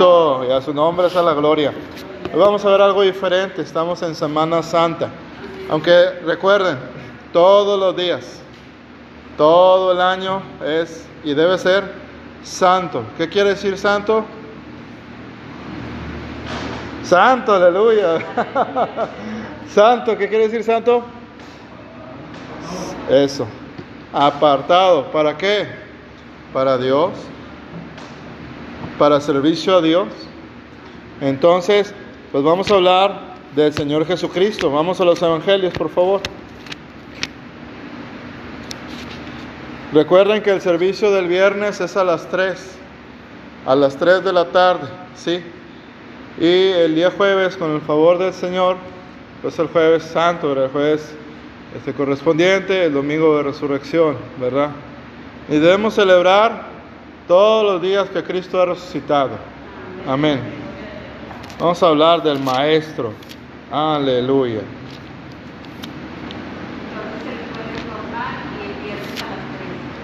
Y 0.00 0.52
a 0.52 0.60
su 0.60 0.72
nombre 0.72 1.08
es 1.08 1.14
la 1.16 1.34
gloria. 1.34 1.72
Hoy 2.32 2.38
vamos 2.38 2.64
a 2.64 2.70
ver 2.70 2.80
algo 2.80 3.02
diferente. 3.02 3.62
Estamos 3.62 4.00
en 4.02 4.14
Semana 4.14 4.62
Santa. 4.62 5.08
Aunque 5.68 6.10
recuerden, 6.24 6.78
todos 7.32 7.80
los 7.80 7.96
días, 7.96 8.40
todo 9.36 9.90
el 9.90 10.00
año 10.00 10.40
es 10.64 11.04
y 11.24 11.34
debe 11.34 11.58
ser 11.58 11.82
santo. 12.44 13.02
¿Qué 13.16 13.28
quiere 13.28 13.50
decir 13.50 13.76
santo? 13.76 14.24
Santo, 17.02 17.54
aleluya. 17.54 18.18
santo, 19.68 20.16
¿qué 20.16 20.28
quiere 20.28 20.44
decir 20.44 20.62
santo? 20.62 21.02
Eso. 23.10 23.48
Apartado. 24.12 25.10
¿Para 25.10 25.36
qué? 25.36 25.66
Para 26.52 26.78
Dios. 26.78 27.10
Para 28.98 29.20
servicio 29.20 29.76
a 29.76 29.82
Dios. 29.82 30.08
Entonces, 31.20 31.94
pues 32.32 32.42
vamos 32.42 32.70
a 32.70 32.74
hablar 32.74 33.34
del 33.54 33.72
Señor 33.72 34.06
Jesucristo. 34.06 34.70
Vamos 34.70 35.00
a 35.00 35.04
los 35.04 35.22
evangelios, 35.22 35.72
por 35.72 35.88
favor. 35.88 36.20
Recuerden 39.92 40.42
que 40.42 40.50
el 40.50 40.60
servicio 40.60 41.10
del 41.10 41.28
viernes 41.28 41.80
es 41.80 41.96
a 41.96 42.04
las 42.04 42.28
3, 42.28 42.76
a 43.64 43.74
las 43.74 43.96
3 43.96 44.22
de 44.22 44.32
la 44.34 44.44
tarde, 44.46 44.86
¿sí? 45.16 45.42
Y 46.38 46.72
el 46.72 46.94
día 46.94 47.10
jueves, 47.10 47.56
con 47.56 47.70
el 47.72 47.80
favor 47.80 48.18
del 48.18 48.34
Señor, 48.34 48.76
pues 49.40 49.58
el 49.58 49.68
jueves 49.68 50.02
santo, 50.02 50.52
el 50.52 50.68
jueves 50.70 51.14
este, 51.74 51.94
correspondiente, 51.94 52.84
el 52.84 52.92
domingo 52.92 53.38
de 53.38 53.44
resurrección, 53.44 54.16
¿verdad? 54.38 54.70
Y 55.48 55.56
debemos 55.58 55.94
celebrar 55.94 56.67
todos 57.28 57.74
los 57.74 57.82
días 57.82 58.08
que 58.08 58.24
Cristo 58.24 58.60
ha 58.60 58.64
resucitado. 58.64 59.32
Amén. 60.06 60.40
Vamos 61.60 61.80
a 61.82 61.88
hablar 61.88 62.22
del 62.22 62.40
Maestro. 62.40 63.12
Aleluya. 63.70 64.62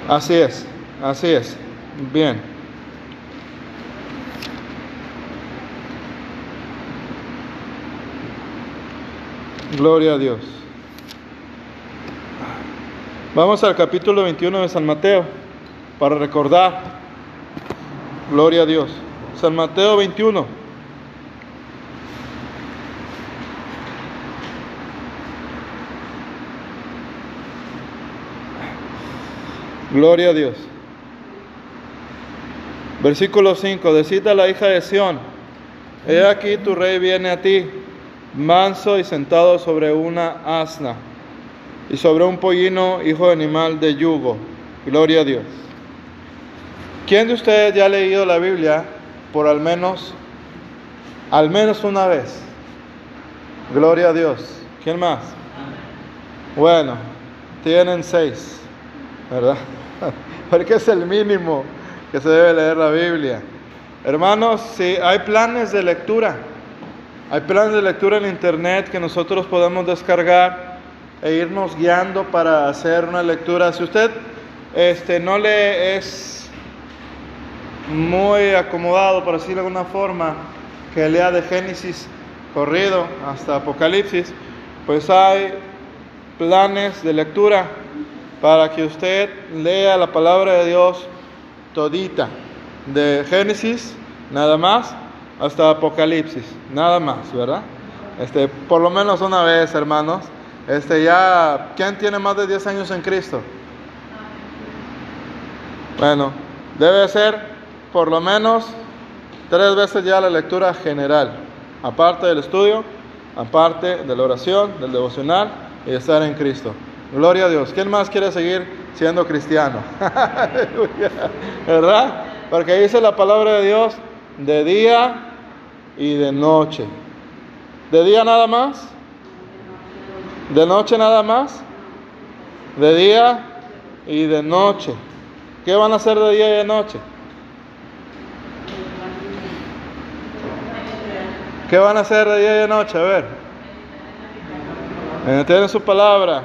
Así 0.06 0.34
es, 0.34 0.66
así 1.02 1.28
es. 1.28 1.56
Bien. 2.12 2.40
Gloria 9.78 10.12
a 10.12 10.18
Dios. 10.18 10.40
Vamos 13.34 13.64
al 13.64 13.74
capítulo 13.74 14.22
21 14.22 14.60
de 14.60 14.68
San 14.68 14.84
Mateo 14.84 15.24
para 15.98 16.16
recordar. 16.16 16.93
Gloria 18.30 18.62
a 18.62 18.66
Dios. 18.66 18.90
San 19.38 19.54
Mateo 19.54 19.98
21. 19.98 20.46
Gloria 29.92 30.30
a 30.30 30.32
Dios. 30.32 30.56
Versículo 33.02 33.54
5. 33.54 33.92
Decida 33.92 34.30
a 34.30 34.34
la 34.34 34.48
hija 34.48 34.66
de 34.66 34.80
Sión, 34.80 35.18
he 36.08 36.24
aquí 36.26 36.56
tu 36.56 36.74
rey 36.74 36.98
viene 36.98 37.28
a 37.28 37.42
ti, 37.42 37.66
manso 38.34 38.98
y 38.98 39.04
sentado 39.04 39.58
sobre 39.58 39.92
una 39.92 40.62
asna 40.62 40.96
y 41.90 41.98
sobre 41.98 42.24
un 42.24 42.38
pollino, 42.38 43.02
hijo 43.02 43.26
de 43.26 43.34
animal 43.34 43.78
de 43.78 43.94
yugo. 43.94 44.38
Gloria 44.86 45.20
a 45.20 45.24
Dios. 45.24 45.42
¿Quién 47.06 47.28
de 47.28 47.34
ustedes 47.34 47.74
ya 47.74 47.84
ha 47.84 47.88
leído 47.88 48.24
la 48.24 48.38
Biblia 48.38 48.82
por 49.30 49.46
al 49.46 49.60
menos, 49.60 50.14
al 51.30 51.50
menos 51.50 51.84
una 51.84 52.06
vez? 52.06 52.40
Gloria 53.74 54.08
a 54.08 54.12
Dios. 54.14 54.62
¿Quién 54.82 54.98
más? 54.98 55.20
Bueno, 56.56 56.96
tienen 57.62 58.02
seis, 58.02 58.58
¿verdad? 59.30 59.56
Porque 60.50 60.76
es 60.76 60.88
el 60.88 61.04
mínimo 61.04 61.64
que 62.10 62.20
se 62.20 62.28
debe 62.28 62.54
leer 62.54 62.76
la 62.78 62.90
Biblia. 62.90 63.42
Hermanos, 64.02 64.62
si 64.74 64.96
hay 64.96 65.18
planes 65.20 65.72
de 65.72 65.82
lectura, 65.82 66.36
hay 67.30 67.42
planes 67.42 67.74
de 67.74 67.82
lectura 67.82 68.16
en 68.16 68.26
internet 68.26 68.88
que 68.88 68.98
nosotros 68.98 69.44
podemos 69.44 69.86
descargar 69.86 70.78
e 71.20 71.34
irnos 71.34 71.76
guiando 71.76 72.24
para 72.24 72.66
hacer 72.68 73.04
una 73.04 73.22
lectura. 73.22 73.74
Si 73.74 73.82
usted 73.82 74.10
este, 74.74 75.20
no 75.20 75.36
le 75.36 75.96
es 75.96 76.43
muy 77.88 78.54
acomodado, 78.54 79.24
por 79.24 79.34
decirlo 79.34 79.62
de 79.62 79.68
alguna 79.68 79.84
forma, 79.84 80.34
que 80.94 81.08
lea 81.08 81.30
de 81.30 81.42
Génesis 81.42 82.08
corrido 82.54 83.06
hasta 83.26 83.56
Apocalipsis, 83.56 84.32
pues 84.86 85.10
hay 85.10 85.54
planes 86.38 87.02
de 87.02 87.12
lectura 87.12 87.66
para 88.40 88.70
que 88.70 88.84
usted 88.84 89.30
lea 89.54 89.96
la 89.96 90.12
palabra 90.12 90.52
de 90.54 90.66
Dios 90.66 91.06
todita, 91.74 92.28
de 92.86 93.24
Génesis 93.28 93.96
nada 94.30 94.56
más 94.56 94.94
hasta 95.40 95.70
Apocalipsis, 95.70 96.44
nada 96.72 97.00
más, 97.00 97.32
¿verdad? 97.32 97.62
Este, 98.20 98.48
por 98.48 98.80
lo 98.80 98.90
menos 98.90 99.20
una 99.20 99.42
vez, 99.42 99.74
hermanos. 99.74 100.24
Este, 100.68 101.02
ya, 101.02 101.72
¿quién 101.76 101.98
tiene 101.98 102.18
más 102.18 102.36
de 102.36 102.46
10 102.46 102.66
años 102.68 102.90
en 102.90 103.02
Cristo? 103.02 103.42
Bueno, 105.98 106.32
debe 106.78 107.08
ser 107.08 107.53
por 107.94 108.10
lo 108.10 108.20
menos 108.20 108.66
tres 109.48 109.76
veces 109.76 110.04
ya 110.04 110.20
la 110.20 110.28
lectura 110.28 110.74
general, 110.74 111.36
aparte 111.80 112.26
del 112.26 112.38
estudio, 112.38 112.82
aparte 113.36 113.98
de 113.98 114.16
la 114.16 114.22
oración, 114.24 114.80
del 114.80 114.90
devocional 114.90 115.52
y 115.86 115.90
de 115.90 115.98
estar 115.98 116.20
en 116.24 116.34
Cristo. 116.34 116.74
Gloria 117.14 117.44
a 117.44 117.48
Dios. 117.48 117.70
¿Quién 117.72 117.88
más 117.88 118.10
quiere 118.10 118.32
seguir 118.32 118.66
siendo 118.94 119.24
cristiano? 119.24 119.78
¿Verdad? 121.68 122.24
Porque 122.50 122.80
dice 122.80 123.00
la 123.00 123.14
palabra 123.14 123.58
de 123.58 123.66
Dios 123.68 123.94
de 124.38 124.64
día 124.64 125.14
y 125.96 126.14
de 126.14 126.32
noche. 126.32 126.86
¿De 127.92 128.02
día 128.02 128.24
nada 128.24 128.48
más? 128.48 128.88
¿De 130.52 130.66
noche 130.66 130.98
nada 130.98 131.22
más? 131.22 131.62
De 132.76 132.92
día 132.96 133.38
y 134.04 134.24
de 134.24 134.42
noche. 134.42 134.92
¿Qué 135.64 135.76
van 135.76 135.92
a 135.92 135.94
hacer 135.94 136.18
de 136.18 136.32
día 136.32 136.48
y 136.48 136.56
de 136.58 136.64
noche? 136.64 136.98
¿Qué 141.74 141.80
van 141.80 141.96
a 141.96 142.02
hacer 142.02 142.28
de 142.28 142.38
día 142.38 142.54
y 142.54 142.58
de 142.60 142.68
noche? 142.68 142.96
A 142.96 143.02
ver. 143.02 143.24
Tienen 145.44 145.68
su 145.68 145.80
palabra. 145.80 146.42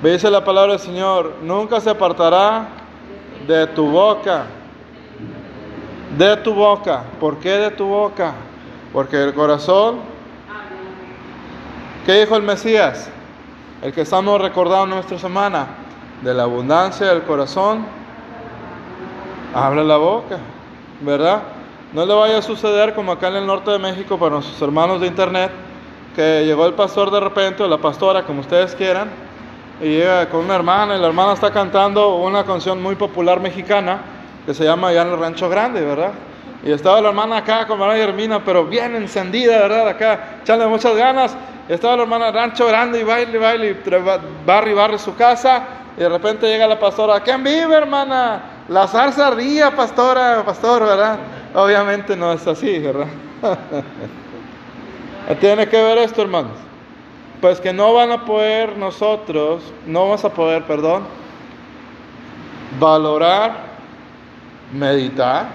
Dice 0.00 0.30
la 0.30 0.44
palabra 0.44 0.74
del 0.74 0.80
Señor, 0.80 1.32
nunca 1.42 1.80
se 1.80 1.90
apartará 1.90 2.68
de 3.44 3.66
tu 3.66 3.90
boca. 3.90 4.44
De 6.16 6.36
tu 6.36 6.54
boca. 6.54 7.02
¿Por 7.18 7.38
qué 7.38 7.58
de 7.58 7.72
tu 7.72 7.86
boca? 7.86 8.34
Porque 8.92 9.20
el 9.20 9.34
corazón... 9.34 9.98
¿Qué 12.06 12.20
dijo 12.20 12.36
el 12.36 12.44
Mesías? 12.44 13.10
El 13.82 13.92
que 13.92 14.02
estamos 14.02 14.40
recordando 14.40 14.94
nuestra 14.94 15.18
semana. 15.18 15.66
De 16.22 16.32
la 16.32 16.44
abundancia 16.44 17.08
del 17.08 17.22
corazón. 17.22 17.84
Habla 19.52 19.82
la 19.82 19.96
boca. 19.96 20.38
¿Verdad? 21.00 21.42
No 21.92 22.06
le 22.06 22.14
vaya 22.14 22.38
a 22.38 22.42
suceder 22.42 22.94
como 22.94 23.12
acá 23.12 23.28
en 23.28 23.36
el 23.36 23.46
norte 23.46 23.70
de 23.70 23.78
México 23.78 24.18
para 24.18 24.32
nuestros 24.32 24.60
hermanos 24.62 25.00
de 25.00 25.06
internet. 25.06 25.50
Que 26.16 26.44
llegó 26.44 26.66
el 26.66 26.74
pastor 26.74 27.10
de 27.10 27.20
repente 27.20 27.62
o 27.62 27.68
la 27.68 27.78
pastora, 27.78 28.24
como 28.24 28.40
ustedes 28.40 28.74
quieran 28.74 29.08
y 29.82 29.86
llega 29.86 30.28
con 30.28 30.44
una 30.44 30.54
hermana 30.54 30.96
y 30.96 31.00
la 31.00 31.08
hermana 31.08 31.32
está 31.32 31.50
cantando 31.50 32.16
una 32.16 32.44
canción 32.44 32.80
muy 32.80 32.94
popular 32.94 33.40
mexicana 33.40 33.98
que 34.46 34.54
se 34.54 34.64
llama 34.64 34.92
Ya 34.92 35.02
en 35.02 35.08
el 35.08 35.18
Rancho 35.18 35.48
Grande, 35.48 35.80
¿verdad? 35.80 36.12
Y 36.64 36.70
estaba 36.70 37.00
la 37.00 37.08
hermana 37.08 37.38
acá 37.38 37.66
con 37.66 37.80
María 37.80 38.04
Hermina, 38.04 38.44
pero 38.44 38.64
bien 38.64 38.94
encendida, 38.94 39.58
¿verdad? 39.58 39.88
Acá, 39.88 40.38
echándole 40.42 40.70
muchas 40.70 40.94
ganas. 40.94 41.36
Y 41.68 41.72
estaba 41.72 41.96
la 41.96 42.02
hermana 42.02 42.30
Rancho 42.30 42.66
Grande 42.66 43.00
y 43.00 43.02
baile, 43.02 43.38
baile, 43.38 43.70
y 43.70 44.46
barre, 44.46 44.72
barre 44.72 44.98
su 44.98 45.16
casa. 45.16 45.64
Y 45.96 46.00
de 46.00 46.08
repente 46.08 46.46
llega 46.46 46.68
la 46.68 46.78
pastora, 46.78 47.20
¿quién 47.20 47.42
vive, 47.42 47.74
hermana? 47.74 48.42
La 48.68 48.86
zarza 48.86 49.26
ardía, 49.26 49.74
pastora, 49.74 50.44
pastor, 50.44 50.84
¿verdad? 50.84 51.18
Obviamente 51.54 52.16
no 52.16 52.32
es 52.32 52.46
así, 52.46 52.78
¿verdad? 52.78 53.08
Tiene 55.40 55.68
que 55.68 55.82
ver 55.82 55.98
esto, 55.98 56.22
hermanos 56.22 56.72
pues 57.42 57.60
que 57.60 57.72
no 57.72 57.92
van 57.92 58.12
a 58.12 58.24
poder 58.24 58.78
nosotros, 58.78 59.64
no 59.84 60.04
vamos 60.04 60.24
a 60.24 60.32
poder, 60.32 60.62
perdón, 60.62 61.02
valorar, 62.78 63.52
meditar, 64.72 65.48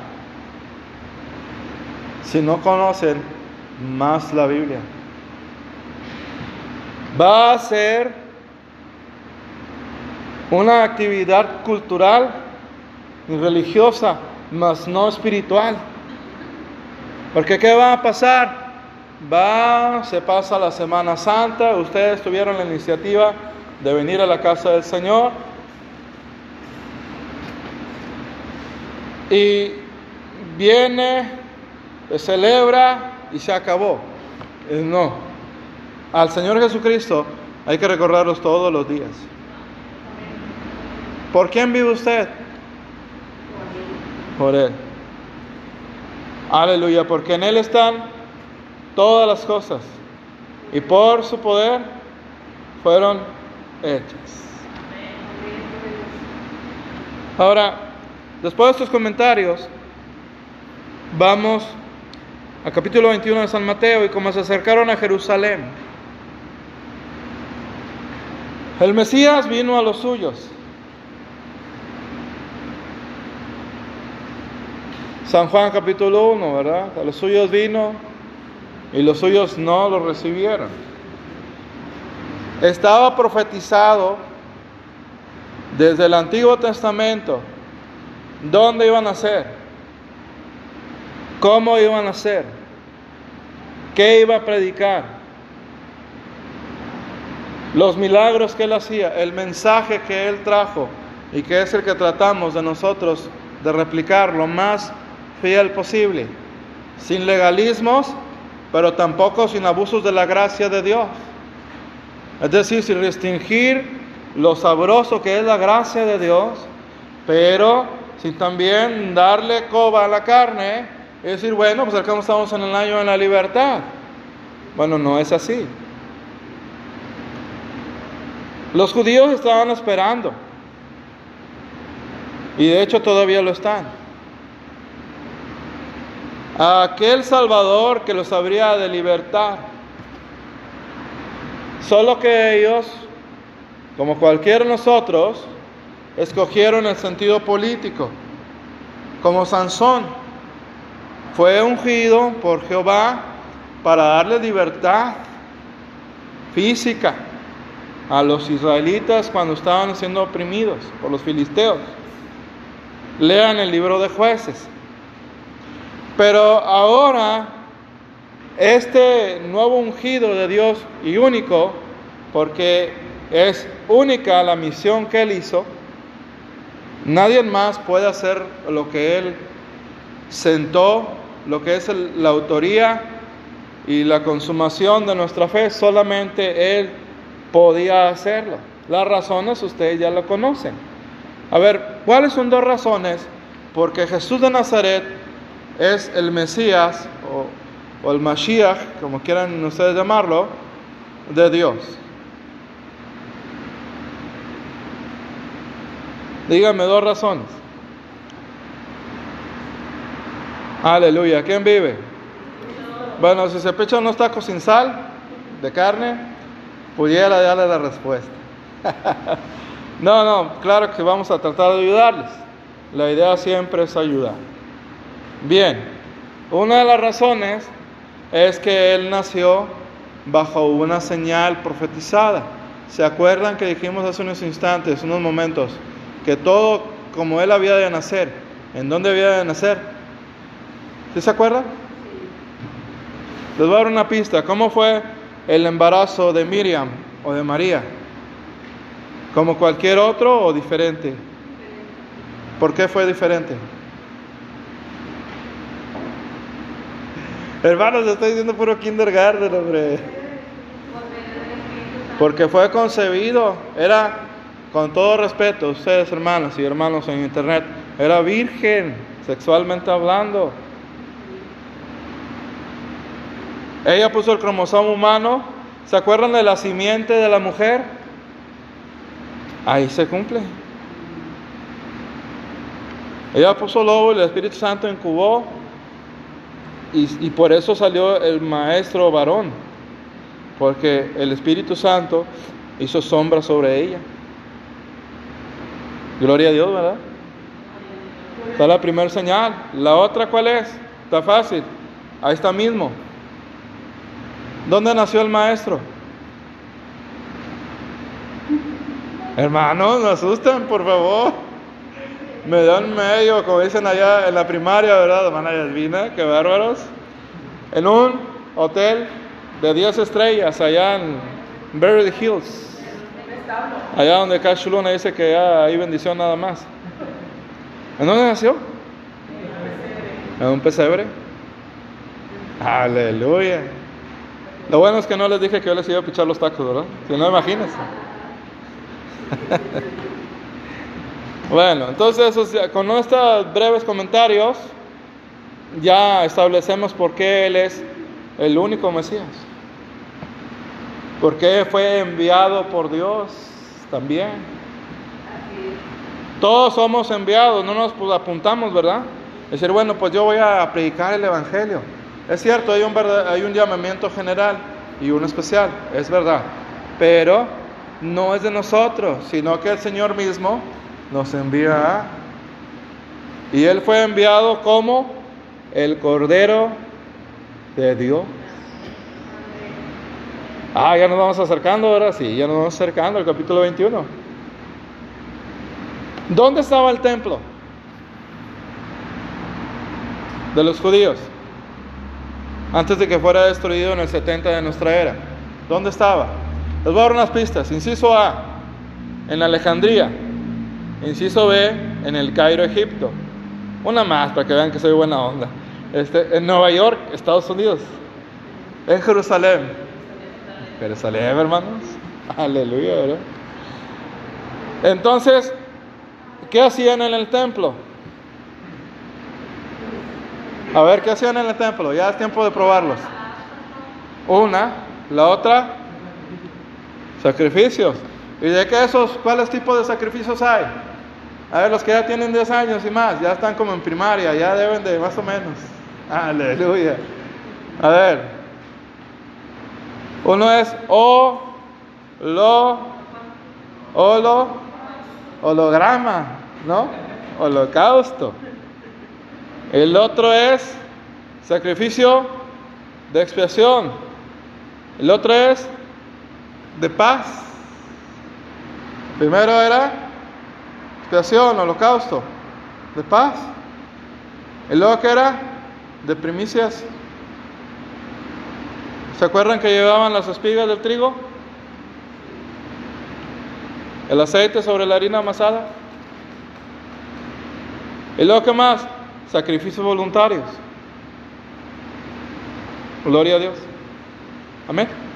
si 2.24 2.42
no 2.42 2.58
conocen 2.58 3.24
más 3.98 4.34
la 4.34 4.48
Biblia. 4.48 4.80
Va 7.20 7.54
a 7.54 7.60
ser 7.60 8.14
una 10.52 10.84
actividad 10.84 11.64
cultural 11.64 12.32
y 13.30 13.38
religiosa, 13.38 14.18
mas 14.52 14.88
no 14.88 15.10
espiritual. 15.10 15.78
Porque 17.34 17.60
¿qué 17.60 17.74
va 17.74 17.94
a 17.94 18.02
pasar? 18.02 18.68
Va, 19.32 20.04
se 20.04 20.22
pasa 20.22 20.60
la 20.60 20.72
Semana 20.72 21.18
Santa, 21.18 21.76
ustedes 21.76 22.22
tuvieron 22.22 22.58
la 22.58 22.66
iniciativa 22.66 23.34
de 23.84 23.94
venir 23.94 24.22
a 24.22 24.26
la 24.26 24.40
casa 24.42 24.72
del 24.72 24.84
Señor. 24.84 25.32
Y 29.30 29.72
viene, 30.58 31.30
celebra 32.18 33.12
y 33.32 33.40
se 33.40 33.52
acabó. 33.52 34.00
No, 34.72 35.14
al 36.14 36.30
Señor 36.30 36.60
Jesucristo 36.62 37.26
hay 37.66 37.78
que 37.78 37.88
recordarlos 37.88 38.42
todos 38.42 38.72
los 38.72 38.88
días. 38.88 39.10
¿Por 41.34 41.50
quién 41.50 41.74
vive 41.74 41.92
usted? 41.92 42.30
Por 44.38 44.56
Él. 44.56 44.72
Aleluya, 46.52 47.06
porque 47.06 47.34
en 47.34 47.44
Él 47.44 47.58
están 47.58 47.96
todas 48.96 49.28
las 49.28 49.46
cosas 49.46 49.82
y 50.72 50.80
por 50.80 51.24
su 51.24 51.40
poder 51.40 51.82
fueron 52.84 53.20
hechas. 53.84 54.44
Ahora, 57.38 57.76
después 58.42 58.68
de 58.68 58.72
estos 58.72 58.90
comentarios, 58.90 59.68
vamos 61.18 61.66
al 62.66 62.72
capítulo 62.72 63.10
21 63.10 63.42
de 63.42 63.48
San 63.48 63.66
Mateo 63.66 64.06
y 64.06 64.10
como 64.10 64.32
se 64.32 64.40
acercaron 64.40 64.90
a 64.90 64.98
Jerusalén. 64.98 65.66
El 68.80 68.94
Mesías 68.94 69.48
vino 69.48 69.78
a 69.78 69.82
los 69.82 69.98
suyos 69.98 70.50
San 75.28 75.50
Juan 75.50 75.72
capítulo 75.72 76.30
1, 76.32 76.54
¿verdad? 76.54 76.88
A 76.98 77.04
los 77.04 77.18
suyos 77.18 77.52
vino 77.52 77.92
y 78.94 79.02
los 79.02 79.20
suyos 79.20 79.58
no 79.58 79.90
lo 79.90 80.00
recibieron. 80.00 80.70
Estaba 82.62 83.14
profetizado 83.14 84.16
desde 85.78 86.06
el 86.06 86.14
Antiguo 86.14 86.58
Testamento 86.58 87.42
dónde 88.50 88.88
iban 88.88 89.06
a 89.06 89.14
ser, 89.14 89.48
cómo 91.42 91.78
iban 91.78 92.08
a 92.08 92.14
ser, 92.14 92.46
qué 93.96 94.22
iba 94.22 94.38
a 94.38 94.46
predicar, 94.46 95.04
los 97.76 97.98
milagros 97.98 98.56
que 98.56 98.64
él 98.64 98.72
hacía, 98.72 99.10
el 99.10 99.34
mensaje 99.34 100.00
que 100.08 100.30
él 100.30 100.42
trajo 100.46 100.88
y 101.34 101.42
que 101.42 101.62
es 101.62 101.74
el 101.74 101.84
que 101.84 101.96
tratamos 101.96 102.54
de 102.54 102.64
nosotros 102.64 103.30
de 103.62 103.74
replicar 103.74 104.34
lo 104.34 104.48
más 104.48 104.94
fiel 105.42 105.72
posible, 105.72 106.28
sin 107.00 107.26
legalismos, 107.26 108.14
pero 108.72 108.94
tampoco 108.94 109.48
sin 109.48 109.66
abusos 109.66 110.04
de 110.04 110.12
la 110.12 110.26
gracia 110.26 110.70
de 110.70 110.82
Dios. 110.82 111.08
Es 112.42 112.52
decir, 112.52 112.84
sin 112.84 113.00
restringir 113.00 113.84
lo 114.36 114.56
sabroso 114.56 115.22
que 115.22 115.40
es 115.40 115.46
la 115.46 115.58
gracia 115.58 116.06
de 116.06 116.20
Dios, 116.20 116.60
pero 117.26 117.86
sin 118.22 118.38
también 118.38 119.16
darle 119.16 119.68
coba 119.68 120.06
a 120.06 120.08
la 120.08 120.24
carne 120.24 120.86
y 121.24 121.28
decir, 121.28 121.54
bueno, 121.54 121.86
pues 121.86 121.96
acá 121.96 122.18
estamos 122.18 122.52
en 122.54 122.62
el 122.62 122.76
año 122.76 122.98
de 122.98 123.06
la 123.06 123.18
libertad. 123.18 123.80
Bueno, 124.76 124.98
no 124.98 125.18
es 125.20 125.32
así. 125.32 125.66
Los 128.74 128.94
judíos 128.94 129.32
estaban 129.32 129.72
esperando, 129.72 130.34
y 132.58 132.68
de 132.68 132.82
hecho 132.82 133.02
todavía 133.02 133.42
lo 133.42 133.52
están 133.52 133.97
a 136.58 136.84
aquel 136.84 137.24
Salvador 137.24 138.02
que 138.02 138.14
los 138.14 138.32
habría 138.32 138.78
de 138.78 138.90
libertar. 138.90 139.60
Solo 141.88 142.20
que 142.20 142.60
ellos, 142.60 142.88
como 143.96 144.18
cualquiera 144.18 144.66
de 144.66 144.72
nosotros, 144.72 145.46
escogieron 146.18 146.86
el 146.88 146.96
sentido 146.96 147.40
político, 147.40 148.10
como 149.22 149.46
Sansón. 149.46 150.06
Fue 151.36 151.62
ungido 151.62 152.32
por 152.42 152.68
Jehová 152.68 153.22
para 153.84 154.04
darle 154.04 154.40
libertad 154.40 155.14
física 156.56 157.14
a 158.10 158.24
los 158.24 158.50
israelitas 158.50 159.30
cuando 159.30 159.54
estaban 159.54 159.96
siendo 159.96 160.24
oprimidos 160.24 160.80
por 161.00 161.12
los 161.12 161.22
filisteos. 161.22 161.78
Lean 163.20 163.58
el 163.58 163.70
libro 163.70 164.00
de 164.00 164.10
jueces. 164.10 164.68
Pero 166.18 166.42
ahora, 166.42 167.48
este 168.58 169.40
nuevo 169.48 169.78
ungido 169.78 170.34
de 170.34 170.48
Dios 170.48 170.80
y 171.04 171.18
único, 171.18 171.74
porque 172.34 172.92
es 173.32 173.68
única 173.88 174.42
la 174.42 174.56
misión 174.56 175.06
que 175.06 175.22
Él 175.22 175.32
hizo, 175.32 175.64
nadie 177.06 177.44
más 177.44 177.78
puede 177.78 178.08
hacer 178.08 178.42
lo 178.68 178.90
que 178.90 179.20
Él 179.20 179.36
sentó, 180.30 181.08
lo 181.46 181.64
que 181.64 181.76
es 181.76 181.88
la 181.88 182.30
autoría 182.30 183.04
y 183.86 184.04
la 184.04 184.24
consumación 184.24 185.06
de 185.06 185.14
nuestra 185.14 185.48
fe, 185.48 185.70
solamente 185.70 186.80
Él 186.80 186.90
podía 187.52 188.10
hacerlo. 188.10 188.58
Las 188.90 189.08
razones 189.08 189.62
ustedes 189.62 190.00
ya 190.00 190.10
lo 190.10 190.26
conocen. 190.26 190.74
A 191.52 191.60
ver, 191.60 192.00
¿cuáles 192.08 192.34
son 192.34 192.50
dos 192.50 192.64
razones? 192.64 193.26
Porque 193.76 194.08
Jesús 194.08 194.42
de 194.42 194.50
Nazaret 194.50 195.27
es 195.80 196.12
el 196.16 196.32
Mesías 196.32 197.08
o, 198.04 198.12
el 198.12 198.20
Mashiach, 198.20 199.00
como 199.02 199.20
quieran 199.20 199.64
ustedes 199.66 199.96
llamarlo, 199.96 200.48
de 201.34 201.50
Dios. 201.50 201.76
Díganme 206.48 206.84
dos 206.86 207.04
razones. 207.04 207.46
Aleluya. 210.84 211.44
¿Quién 211.44 211.64
vive? 211.64 211.98
Bueno, 213.20 213.50
si 213.50 213.60
se 213.60 213.74
pecha 213.74 213.98
unos 213.98 214.16
tacos 214.16 214.46
sin 214.46 214.62
sal, 214.62 215.10
de 215.62 215.72
carne, 215.72 216.18
pudiera 216.96 217.42
darle 217.42 217.68
la 217.68 217.78
respuesta. 217.80 218.30
no, 220.02 220.24
no, 220.24 220.60
claro 220.62 220.92
que 220.92 221.02
vamos 221.02 221.30
a 221.32 221.40
tratar 221.40 221.74
de 221.74 221.82
ayudarles. 221.82 222.30
La 222.94 223.12
idea 223.12 223.36
siempre 223.36 223.84
es 223.84 223.98
ayudar. 223.98 224.36
Bien, 225.44 225.78
una 226.50 226.80
de 226.80 226.86
las 226.86 227.00
razones 227.00 227.68
es 228.32 228.58
que 228.58 228.96
él 228.96 229.10
nació 229.10 229.68
bajo 230.26 230.66
una 230.66 231.00
señal 231.00 231.62
profetizada. 231.62 232.44
¿Se 232.90 233.04
acuerdan 233.04 233.56
que 233.56 233.66
dijimos 233.66 234.04
hace 234.04 234.24
unos 234.24 234.42
instantes, 234.42 235.04
unos 235.04 235.22
momentos, 235.22 235.72
que 236.26 236.36
todo 236.36 236.86
como 237.14 237.40
él 237.42 237.52
había 237.52 237.76
de 237.76 237.90
nacer, 237.90 238.32
¿en 238.74 238.90
dónde 238.90 239.12
había 239.12 239.30
de 239.38 239.46
nacer? 239.46 239.78
¿Sí 241.14 241.22
se 241.22 241.30
acuerdan? 241.30 241.66
Les 243.58 243.68
voy 243.68 243.76
a 243.76 243.80
dar 243.80 243.88
una 243.88 244.08
pista. 244.08 244.44
¿Cómo 244.44 244.70
fue 244.70 245.02
el 245.48 245.66
embarazo 245.66 246.34
de 246.34 246.46
Miriam 246.46 246.90
o 247.24 247.34
de 247.34 247.44
María? 247.44 247.84
¿Como 249.34 249.58
cualquier 249.58 250.00
otro 250.00 250.46
o 250.46 250.54
diferente? 250.54 251.14
¿Por 252.60 252.74
qué 252.74 252.88
fue 252.88 253.06
diferente? 253.06 253.56
Hermanos, 257.64 258.06
estoy 258.06 258.30
diciendo 258.30 258.54
puro 258.54 258.80
kindergarten, 258.80 259.54
hombre. 259.54 260.00
Porque 262.20 262.48
fue 262.48 262.70
concebido, 262.70 263.56
era, 263.76 264.20
con 264.72 264.94
todo 264.94 265.18
respeto, 265.18 265.72
ustedes 265.72 266.12
hermanos 266.12 266.58
y 266.60 266.64
hermanos 266.64 267.08
en 267.08 267.24
internet, 267.24 267.64
era 267.98 268.22
virgen, 268.22 268.96
sexualmente 269.26 269.90
hablando. 269.90 270.52
Ella 273.86 274.12
puso 274.12 274.34
el 274.34 274.40
cromosoma 274.40 274.90
humano. 274.90 275.44
¿Se 275.88 275.96
acuerdan 275.96 276.34
de 276.34 276.44
la 276.44 276.58
simiente 276.58 277.14
de 277.14 277.30
la 277.30 277.40
mujer? 277.40 277.82
Ahí 279.66 279.90
se 279.90 280.06
cumple. 280.06 280.42
Ella 283.34 283.56
puso 283.58 283.84
lobo 283.84 284.14
y 284.14 284.18
el 284.18 284.24
Espíritu 284.24 284.56
Santo 284.56 284.88
incubó 284.88 285.57
y, 287.20 287.30
por 287.30 287.52
eso 287.52 287.76
salió 287.76 288.22
el 288.22 288.42
maestro 288.42 289.12
varón, 289.12 289.52
porque 290.58 291.12
el 291.18 291.32
Espíritu 291.32 291.76
Santo 291.76 292.26
hizo 292.80 293.02
sombra 293.02 293.42
sobre 293.42 293.82
ella. 293.82 294.00
Gloria 296.20 296.50
a 296.50 296.52
Dios, 296.52 296.74
¿verdad? 296.74 296.96
Está 298.52 298.66
la 298.66 298.82
primera 298.82 299.10
señal. 299.10 299.54
La 299.74 299.96
otra, 299.96 300.28
¿cuál 300.28 300.48
es? 300.48 300.76
Está 301.04 301.22
fácil. 301.22 301.64
Ahí 302.22 302.34
está 302.34 302.52
mismo. 302.52 302.92
¿Dónde 304.68 304.96
nació 304.96 305.22
el 305.22 305.30
maestro? 305.30 305.80
Hermanos, 309.36 310.02
no 310.02 310.08
asusten, 310.10 310.64
por 310.64 310.84
favor 310.84 311.47
me 312.48 312.64
dan 312.64 312.96
medio, 312.96 313.44
como 313.44 313.60
dicen 313.60 313.86
allá 313.86 314.28
en 314.28 314.36
la 314.36 314.48
primaria, 314.48 314.96
¿verdad? 314.96 315.28
Hermana 315.28 315.52
Yasmina, 315.52 316.16
qué 316.16 316.24
bárbaros. 316.24 316.80
en 317.74 317.86
un 317.86 318.22
hotel 318.56 319.08
de 319.62 319.74
10 319.74 319.98
estrellas 319.98 320.62
allá 320.62 320.96
en 320.96 321.18
Beverly 321.74 322.14
Hills. 322.20 322.80
Allá 323.98 324.18
donde 324.18 324.40
Cash 324.40 324.68
Luna 324.68 324.92
dice 324.92 325.14
que 325.14 325.36
hay 325.36 325.76
bendición 325.76 326.18
nada 326.18 326.36
más. 326.36 326.66
¿En 328.00 328.08
dónde 328.08 328.24
nació? 328.24 328.56
En 330.40 330.48
un 330.48 330.60
pesebre. 330.60 331.06
Aleluya. 332.64 333.62
Lo 334.70 334.80
bueno 334.80 334.98
es 335.00 335.08
que 335.08 335.18
no 335.18 335.28
les 335.28 335.42
dije 335.42 335.60
que 335.60 335.68
yo 335.68 335.76
les 335.76 335.88
iba 335.90 336.00
a 336.00 336.04
pichar 336.04 336.28
los 336.28 336.40
tacos, 336.40 336.66
¿verdad? 336.66 336.86
Si 337.08 337.18
no, 337.18 337.28
imagínense. 337.30 337.76
bueno, 341.50 341.88
entonces 341.90 342.36
con 342.74 342.90
estos 342.92 343.54
breves 343.54 343.84
comentarios 343.84 344.58
ya 345.82 346.26
establecemos 346.26 346.94
por 346.94 347.14
qué 347.14 347.48
Él 347.48 347.56
es 347.56 347.84
el 348.38 348.58
único 348.58 348.92
Mesías. 348.92 349.24
Por 351.22 351.38
qué 351.38 351.66
fue 351.70 352.00
enviado 352.00 352.68
por 352.70 352.92
Dios 352.92 353.32
también. 353.90 354.30
Todos 356.40 356.76
somos 356.76 357.10
enviados, 357.10 357.66
no 357.66 357.74
nos 357.74 357.92
pues, 357.94 358.12
apuntamos, 358.12 358.72
¿verdad? 358.72 359.02
Decir, 359.50 359.72
bueno, 359.72 359.96
pues 359.96 360.14
yo 360.14 360.26
voy 360.26 360.38
a 360.38 360.70
predicar 360.72 361.14
el 361.16 361.24
Evangelio. 361.24 361.82
Es 362.30 362.42
cierto, 362.42 362.74
hay 362.74 362.84
un, 362.84 362.96
hay 362.96 363.42
un 363.42 363.54
llamamiento 363.54 364.10
general 364.10 364.58
y 365.02 365.10
uno 365.10 365.26
especial, 365.26 365.70
es 365.96 366.10
verdad. 366.10 366.42
Pero 367.00 367.48
no 368.02 368.36
es 368.36 368.44
de 368.44 368.52
nosotros, 368.52 369.18
sino 369.30 369.60
que 369.60 369.72
el 369.72 369.80
Señor 369.80 370.16
mismo 370.16 370.62
nos 371.12 371.34
envía. 371.34 372.04
Y 373.54 373.64
Él 373.64 373.82
fue 373.82 374.04
enviado 374.04 374.62
como 374.62 375.12
el 375.74 376.00
Cordero 376.00 376.70
de 377.76 377.96
Dios. 377.96 378.24
Ah, 380.76 380.98
ya 380.98 381.08
nos 381.08 381.18
vamos 381.18 381.40
acercando, 381.40 381.88
ahora 381.88 382.12
sí, 382.12 382.36
ya 382.36 382.46
nos 382.46 382.58
vamos 382.58 382.76
acercando 382.76 383.20
al 383.20 383.26
capítulo 383.26 383.62
21. 383.62 384.06
¿Dónde 386.30 386.62
estaba 386.62 386.92
el 386.92 387.00
templo 387.00 387.40
de 390.56 390.64
los 390.64 390.80
judíos? 390.80 391.18
Antes 392.74 393.00
de 393.00 393.08
que 393.08 393.18
fuera 393.18 393.46
destruido 393.46 393.94
en 393.94 394.00
el 394.00 394.10
70 394.10 394.50
de 394.50 394.62
nuestra 394.62 394.94
era. 394.94 395.16
¿Dónde 395.70 395.90
estaba? 395.90 396.28
Les 396.84 396.94
voy 396.94 397.00
a 397.00 397.04
dar 397.04 397.12
unas 397.14 397.30
pistas. 397.30 397.72
Inciso 397.72 398.14
A, 398.14 398.44
en 399.30 399.42
Alejandría. 399.42 400.12
Inciso 401.04 401.48
B, 401.48 401.70
en 402.06 402.16
el 402.16 402.34
Cairo, 402.34 402.64
Egipto. 402.64 403.12
Una 403.84 404.04
más 404.04 404.32
para 404.32 404.48
que 404.48 404.54
vean 404.54 404.72
que 404.72 404.80
soy 404.80 404.94
buena 404.94 405.20
onda. 405.22 405.48
Este, 405.94 406.36
en 406.36 406.46
Nueva 406.46 406.72
York, 406.72 406.98
Estados 407.14 407.50
Unidos. 407.50 407.80
En 408.88 409.02
Jerusalén. 409.02 409.72
Jerusalén, 410.80 411.38
hermanos. 411.38 411.82
Aleluya, 412.38 412.96
¿verdad? 412.96 413.18
Entonces, 414.84 415.54
¿qué 416.50 416.62
hacían 416.62 417.02
en 417.02 417.14
el 417.14 417.28
templo? 417.28 417.74
A 420.74 420.82
ver, 420.82 421.02
¿qué 421.02 421.12
hacían 421.12 421.38
en 421.38 421.46
el 421.46 421.56
templo? 421.56 421.94
Ya 421.94 422.10
es 422.10 422.18
tiempo 422.18 422.44
de 422.44 422.52
probarlos. 422.52 423.00
Una, 424.28 424.74
la 425.10 425.28
otra, 425.28 425.76
sacrificios. 427.24 427.96
¿Y 428.42 428.48
de 428.50 428.68
qué 428.68 428.84
esos, 428.84 429.12
cuáles 429.24 429.50
tipos 429.50 429.78
de 429.80 429.86
sacrificios 429.86 430.42
hay? 430.42 430.66
A 431.52 431.62
ver, 431.62 431.72
los 431.72 431.84
que 431.84 431.92
ya 431.92 432.06
tienen 432.06 432.34
10 432.34 432.52
años 432.52 432.86
y 432.86 432.92
más, 432.92 433.20
ya 433.22 433.32
están 433.32 433.56
como 433.56 433.74
en 433.74 433.82
primaria, 433.82 434.34
ya 434.34 434.54
deben 434.56 434.84
de 434.84 435.00
más 435.00 435.18
o 435.18 435.24
menos. 435.24 435.54
Aleluya. 436.10 436.98
A 437.82 437.90
ver. 437.90 438.22
Uno 440.26 440.52
es 440.52 440.76
o, 440.88 441.42
lo, 442.20 442.80
holo, 443.94 444.48
holograma, 445.42 446.26
¿no? 446.66 446.90
Holocausto. 447.40 448.34
El 449.72 449.96
otro 449.96 450.34
es 450.34 450.76
sacrificio 451.44 452.26
de 453.14 453.22
expiación. 453.22 453.92
El 455.00 455.10
otro 455.10 455.34
es 455.34 455.68
de 456.82 456.90
paz. 456.90 457.47
Primero 459.18 459.52
era 459.62 459.92
expiación, 461.00 461.60
holocausto, 461.60 462.22
de 462.96 463.04
paz. 463.04 463.36
El 464.70 464.80
luego 464.80 465.00
que 465.00 465.10
era 465.10 465.40
de 466.06 466.16
primicias. 466.16 466.84
¿Se 469.18 469.26
acuerdan 469.26 469.60
que 469.60 469.70
llevaban 469.70 470.14
las 470.14 470.28
espigas 470.28 470.68
del 470.68 470.80
trigo? 470.82 471.16
El 474.10 474.22
aceite 474.22 474.62
sobre 474.62 474.86
la 474.86 474.96
harina 474.96 475.18
amasada. 475.18 475.68
¿Y 478.18 478.24
luego 478.24 478.44
qué 478.44 478.54
más? 478.54 478.88
Sacrificios 479.32 479.86
voluntarios. 479.86 480.46
Gloria 483.04 483.36
a 483.36 483.40
Dios. 483.40 483.56
Amén. 484.68 485.07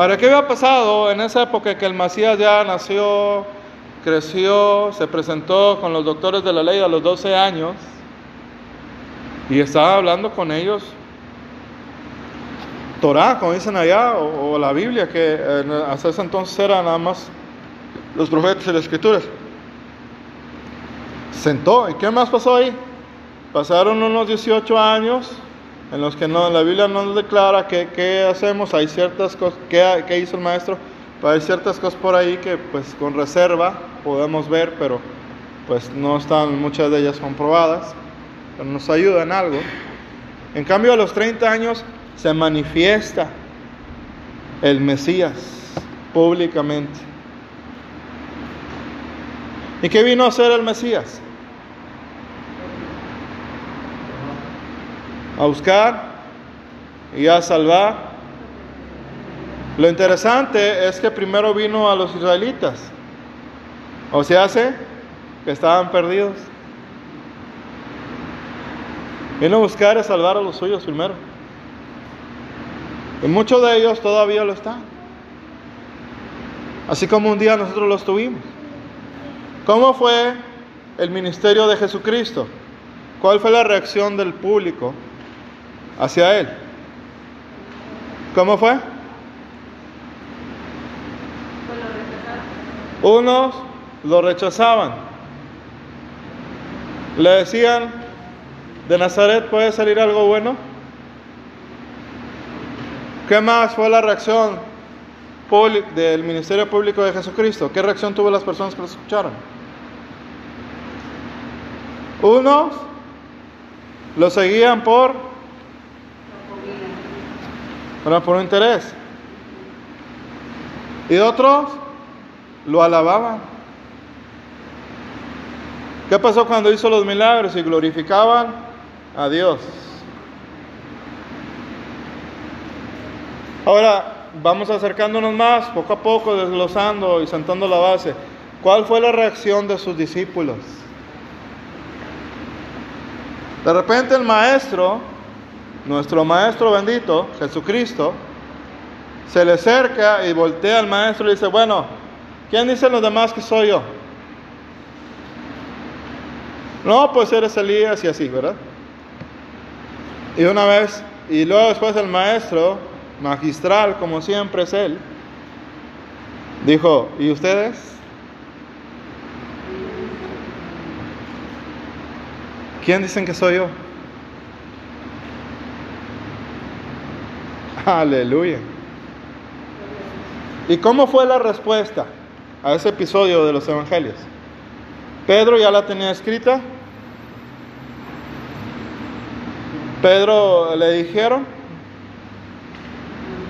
Ahora, 0.00 0.16
¿qué 0.16 0.24
había 0.24 0.48
pasado 0.48 1.10
en 1.10 1.20
esa 1.20 1.42
época 1.42 1.76
que 1.76 1.84
el 1.84 1.92
Macías 1.92 2.38
ya 2.38 2.64
nació, 2.64 3.44
creció, 4.02 4.90
se 4.94 5.06
presentó 5.06 5.78
con 5.78 5.92
los 5.92 6.06
doctores 6.06 6.42
de 6.42 6.54
la 6.54 6.62
ley 6.62 6.80
a 6.80 6.88
los 6.88 7.02
12 7.02 7.36
años 7.36 7.74
y 9.50 9.60
estaba 9.60 9.96
hablando 9.96 10.30
con 10.30 10.52
ellos 10.52 10.82
Torah, 13.02 13.38
como 13.38 13.52
dicen 13.52 13.76
allá, 13.76 14.14
o, 14.14 14.58
la 14.58 14.72
Biblia, 14.72 15.06
que 15.06 15.38
hasta 15.86 16.08
ese 16.08 16.22
entonces 16.22 16.58
era 16.58 16.82
nada 16.82 16.96
más 16.96 17.28
los 18.16 18.30
profetas 18.30 18.66
y 18.68 18.72
las 18.72 18.84
escrituras. 18.84 19.22
Sentó, 21.30 21.90
¿y 21.90 21.94
qué 21.96 22.10
más 22.10 22.30
pasó 22.30 22.56
ahí? 22.56 22.74
Pasaron 23.52 24.02
unos 24.02 24.26
18 24.26 24.78
años 24.78 25.30
en 25.92 26.00
los 26.00 26.14
que 26.14 26.28
no, 26.28 26.50
la 26.50 26.62
Biblia 26.62 26.86
no 26.86 27.04
nos 27.04 27.16
declara 27.16 27.66
qué, 27.66 28.26
hacemos, 28.30 28.72
hay 28.74 28.86
ciertas 28.86 29.34
cosas, 29.34 29.58
qué, 29.68 30.18
hizo 30.18 30.36
el 30.36 30.42
maestro, 30.42 30.78
hay 31.22 31.40
ciertas 31.40 31.78
cosas 31.78 31.98
por 32.00 32.14
ahí 32.14 32.36
que 32.36 32.56
pues 32.56 32.94
con 32.98 33.14
reserva 33.14 33.74
podemos 34.04 34.48
ver, 34.48 34.74
pero 34.78 35.00
pues 35.66 35.90
no 35.90 36.16
están 36.16 36.60
muchas 36.60 36.90
de 36.90 37.00
ellas 37.00 37.18
comprobadas, 37.18 37.94
pero 38.56 38.70
nos 38.70 38.88
ayuda 38.88 39.22
en 39.22 39.32
algo. 39.32 39.58
En 40.54 40.64
cambio 40.64 40.92
a 40.92 40.96
los 40.96 41.12
30 41.12 41.50
años 41.50 41.84
se 42.16 42.32
manifiesta 42.32 43.28
el 44.62 44.80
Mesías 44.80 45.32
públicamente. 46.14 46.98
¿Y 49.82 49.88
qué 49.88 50.02
vino 50.02 50.24
a 50.24 50.28
hacer 50.28 50.52
el 50.52 50.62
Mesías? 50.62 51.20
A 55.40 55.46
buscar 55.46 56.02
y 57.16 57.26
a 57.26 57.40
salvar. 57.40 58.10
Lo 59.78 59.88
interesante 59.88 60.86
es 60.86 61.00
que 61.00 61.10
primero 61.10 61.54
vino 61.54 61.90
a 61.90 61.96
los 61.96 62.14
israelitas. 62.14 62.78
O 64.12 64.22
se 64.22 64.36
hace 64.36 64.74
que 65.46 65.50
estaban 65.50 65.90
perdidos. 65.90 66.36
Vino 69.40 69.56
a 69.56 69.60
buscar 69.60 69.96
y 69.96 70.00
a 70.00 70.02
salvar 70.02 70.36
a 70.36 70.42
los 70.42 70.56
suyos 70.56 70.84
primero. 70.84 71.14
Y 73.22 73.26
muchos 73.26 73.62
de 73.62 73.78
ellos 73.78 73.98
todavía 74.00 74.44
lo 74.44 74.52
están. 74.52 74.82
Así 76.86 77.06
como 77.06 77.32
un 77.32 77.38
día 77.38 77.56
nosotros 77.56 77.88
los 77.88 78.04
tuvimos. 78.04 78.42
¿Cómo 79.64 79.94
fue 79.94 80.34
el 80.98 81.10
ministerio 81.10 81.66
de 81.66 81.78
Jesucristo? 81.78 82.46
¿Cuál 83.22 83.40
fue 83.40 83.50
la 83.50 83.64
reacción 83.64 84.18
del 84.18 84.34
público 84.34 84.92
hacia 85.98 86.38
Él? 86.38 86.48
¿Cómo 88.34 88.56
fue? 88.56 88.78
Unos 93.02 93.54
lo 94.04 94.22
rechazaban. 94.22 94.92
Le 97.18 97.30
decían, 97.30 97.90
¿de 98.88 98.98
Nazaret 98.98 99.48
puede 99.48 99.72
salir 99.72 99.98
algo 99.98 100.26
bueno? 100.26 100.56
¿Qué 103.28 103.40
más 103.40 103.74
fue 103.74 103.88
la 103.88 104.00
reacción 104.00 104.58
del 105.94 106.22
ministerio 106.22 106.68
público 106.70 107.02
de 107.02 107.12
Jesucristo? 107.12 107.70
¿Qué 107.72 107.82
reacción 107.82 108.14
tuvo 108.14 108.30
las 108.30 108.44
personas 108.44 108.74
que 108.74 108.82
lo 108.82 108.86
escucharon? 108.86 109.32
Unos 112.22 112.72
lo 114.16 114.30
seguían 114.30 114.82
por, 114.82 115.14
¿verdad? 118.04 118.22
Por 118.22 118.36
un 118.36 118.42
interés. 118.42 118.94
Y 121.08 121.16
otros 121.18 121.70
lo 122.66 122.82
alababan. 122.82 123.40
¿Qué 126.08 126.18
pasó 126.18 126.46
cuando 126.46 126.72
hizo 126.72 126.90
los 126.90 127.04
milagros 127.04 127.54
y 127.56 127.62
glorificaban 127.62 128.48
a 129.16 129.28
Dios? 129.28 129.60
Ahora 133.64 134.28
vamos 134.42 134.70
acercándonos 134.70 135.32
más, 135.34 135.66
poco 135.66 135.92
a 135.92 136.02
poco, 136.02 136.34
desglosando 136.34 137.22
y 137.22 137.26
sentando 137.26 137.68
la 137.68 137.78
base. 137.78 138.14
¿Cuál 138.62 138.84
fue 138.84 139.00
la 139.00 139.12
reacción 139.12 139.68
de 139.68 139.78
sus 139.78 139.96
discípulos? 139.96 140.56
De 143.64 143.72
repente 143.72 144.14
el 144.14 144.22
maestro 144.22 145.00
nuestro 145.86 146.24
maestro 146.24 146.70
bendito, 146.72 147.28
Jesucristo, 147.38 148.12
se 149.28 149.44
le 149.44 149.52
acerca 149.52 150.26
y 150.26 150.32
voltea 150.32 150.80
al 150.80 150.86
maestro 150.86 151.28
y 151.28 151.32
dice, 151.32 151.46
bueno, 151.46 151.86
¿quién 152.50 152.68
dicen 152.68 152.90
los 152.92 153.00
demás 153.00 153.32
que 153.32 153.40
soy 153.40 153.68
yo? 153.68 153.82
No, 156.84 157.12
pues 157.12 157.32
eres 157.32 157.56
Elías 157.56 158.02
y 158.02 158.08
así, 158.08 158.28
¿verdad? 158.28 158.54
Y 160.36 160.44
una 160.44 160.64
vez, 160.64 161.02
y 161.28 161.44
luego 161.44 161.68
después 161.68 161.94
el 161.96 162.08
maestro, 162.08 162.78
magistral 163.20 163.98
como 163.98 164.20
siempre 164.22 164.62
es 164.62 164.72
él, 164.72 164.98
dijo, 166.66 167.08
¿y 167.18 167.30
ustedes? 167.30 167.90
¿Quién 172.84 173.02
dicen 173.02 173.26
que 173.26 173.34
soy 173.34 173.56
yo? 173.56 173.66
Aleluya. 177.84 178.58
¿Y 180.68 180.76
cómo 180.76 181.06
fue 181.06 181.26
la 181.26 181.38
respuesta 181.38 182.06
a 182.62 182.74
ese 182.74 182.90
episodio 182.90 183.44
de 183.44 183.52
los 183.52 183.66
evangelios? 183.68 184.16
Pedro 185.26 185.58
ya 185.58 185.70
la 185.70 185.86
tenía 185.86 186.10
escrita. 186.10 186.60
Pedro 190.02 190.74
le 190.76 190.92
dijeron, 191.02 191.44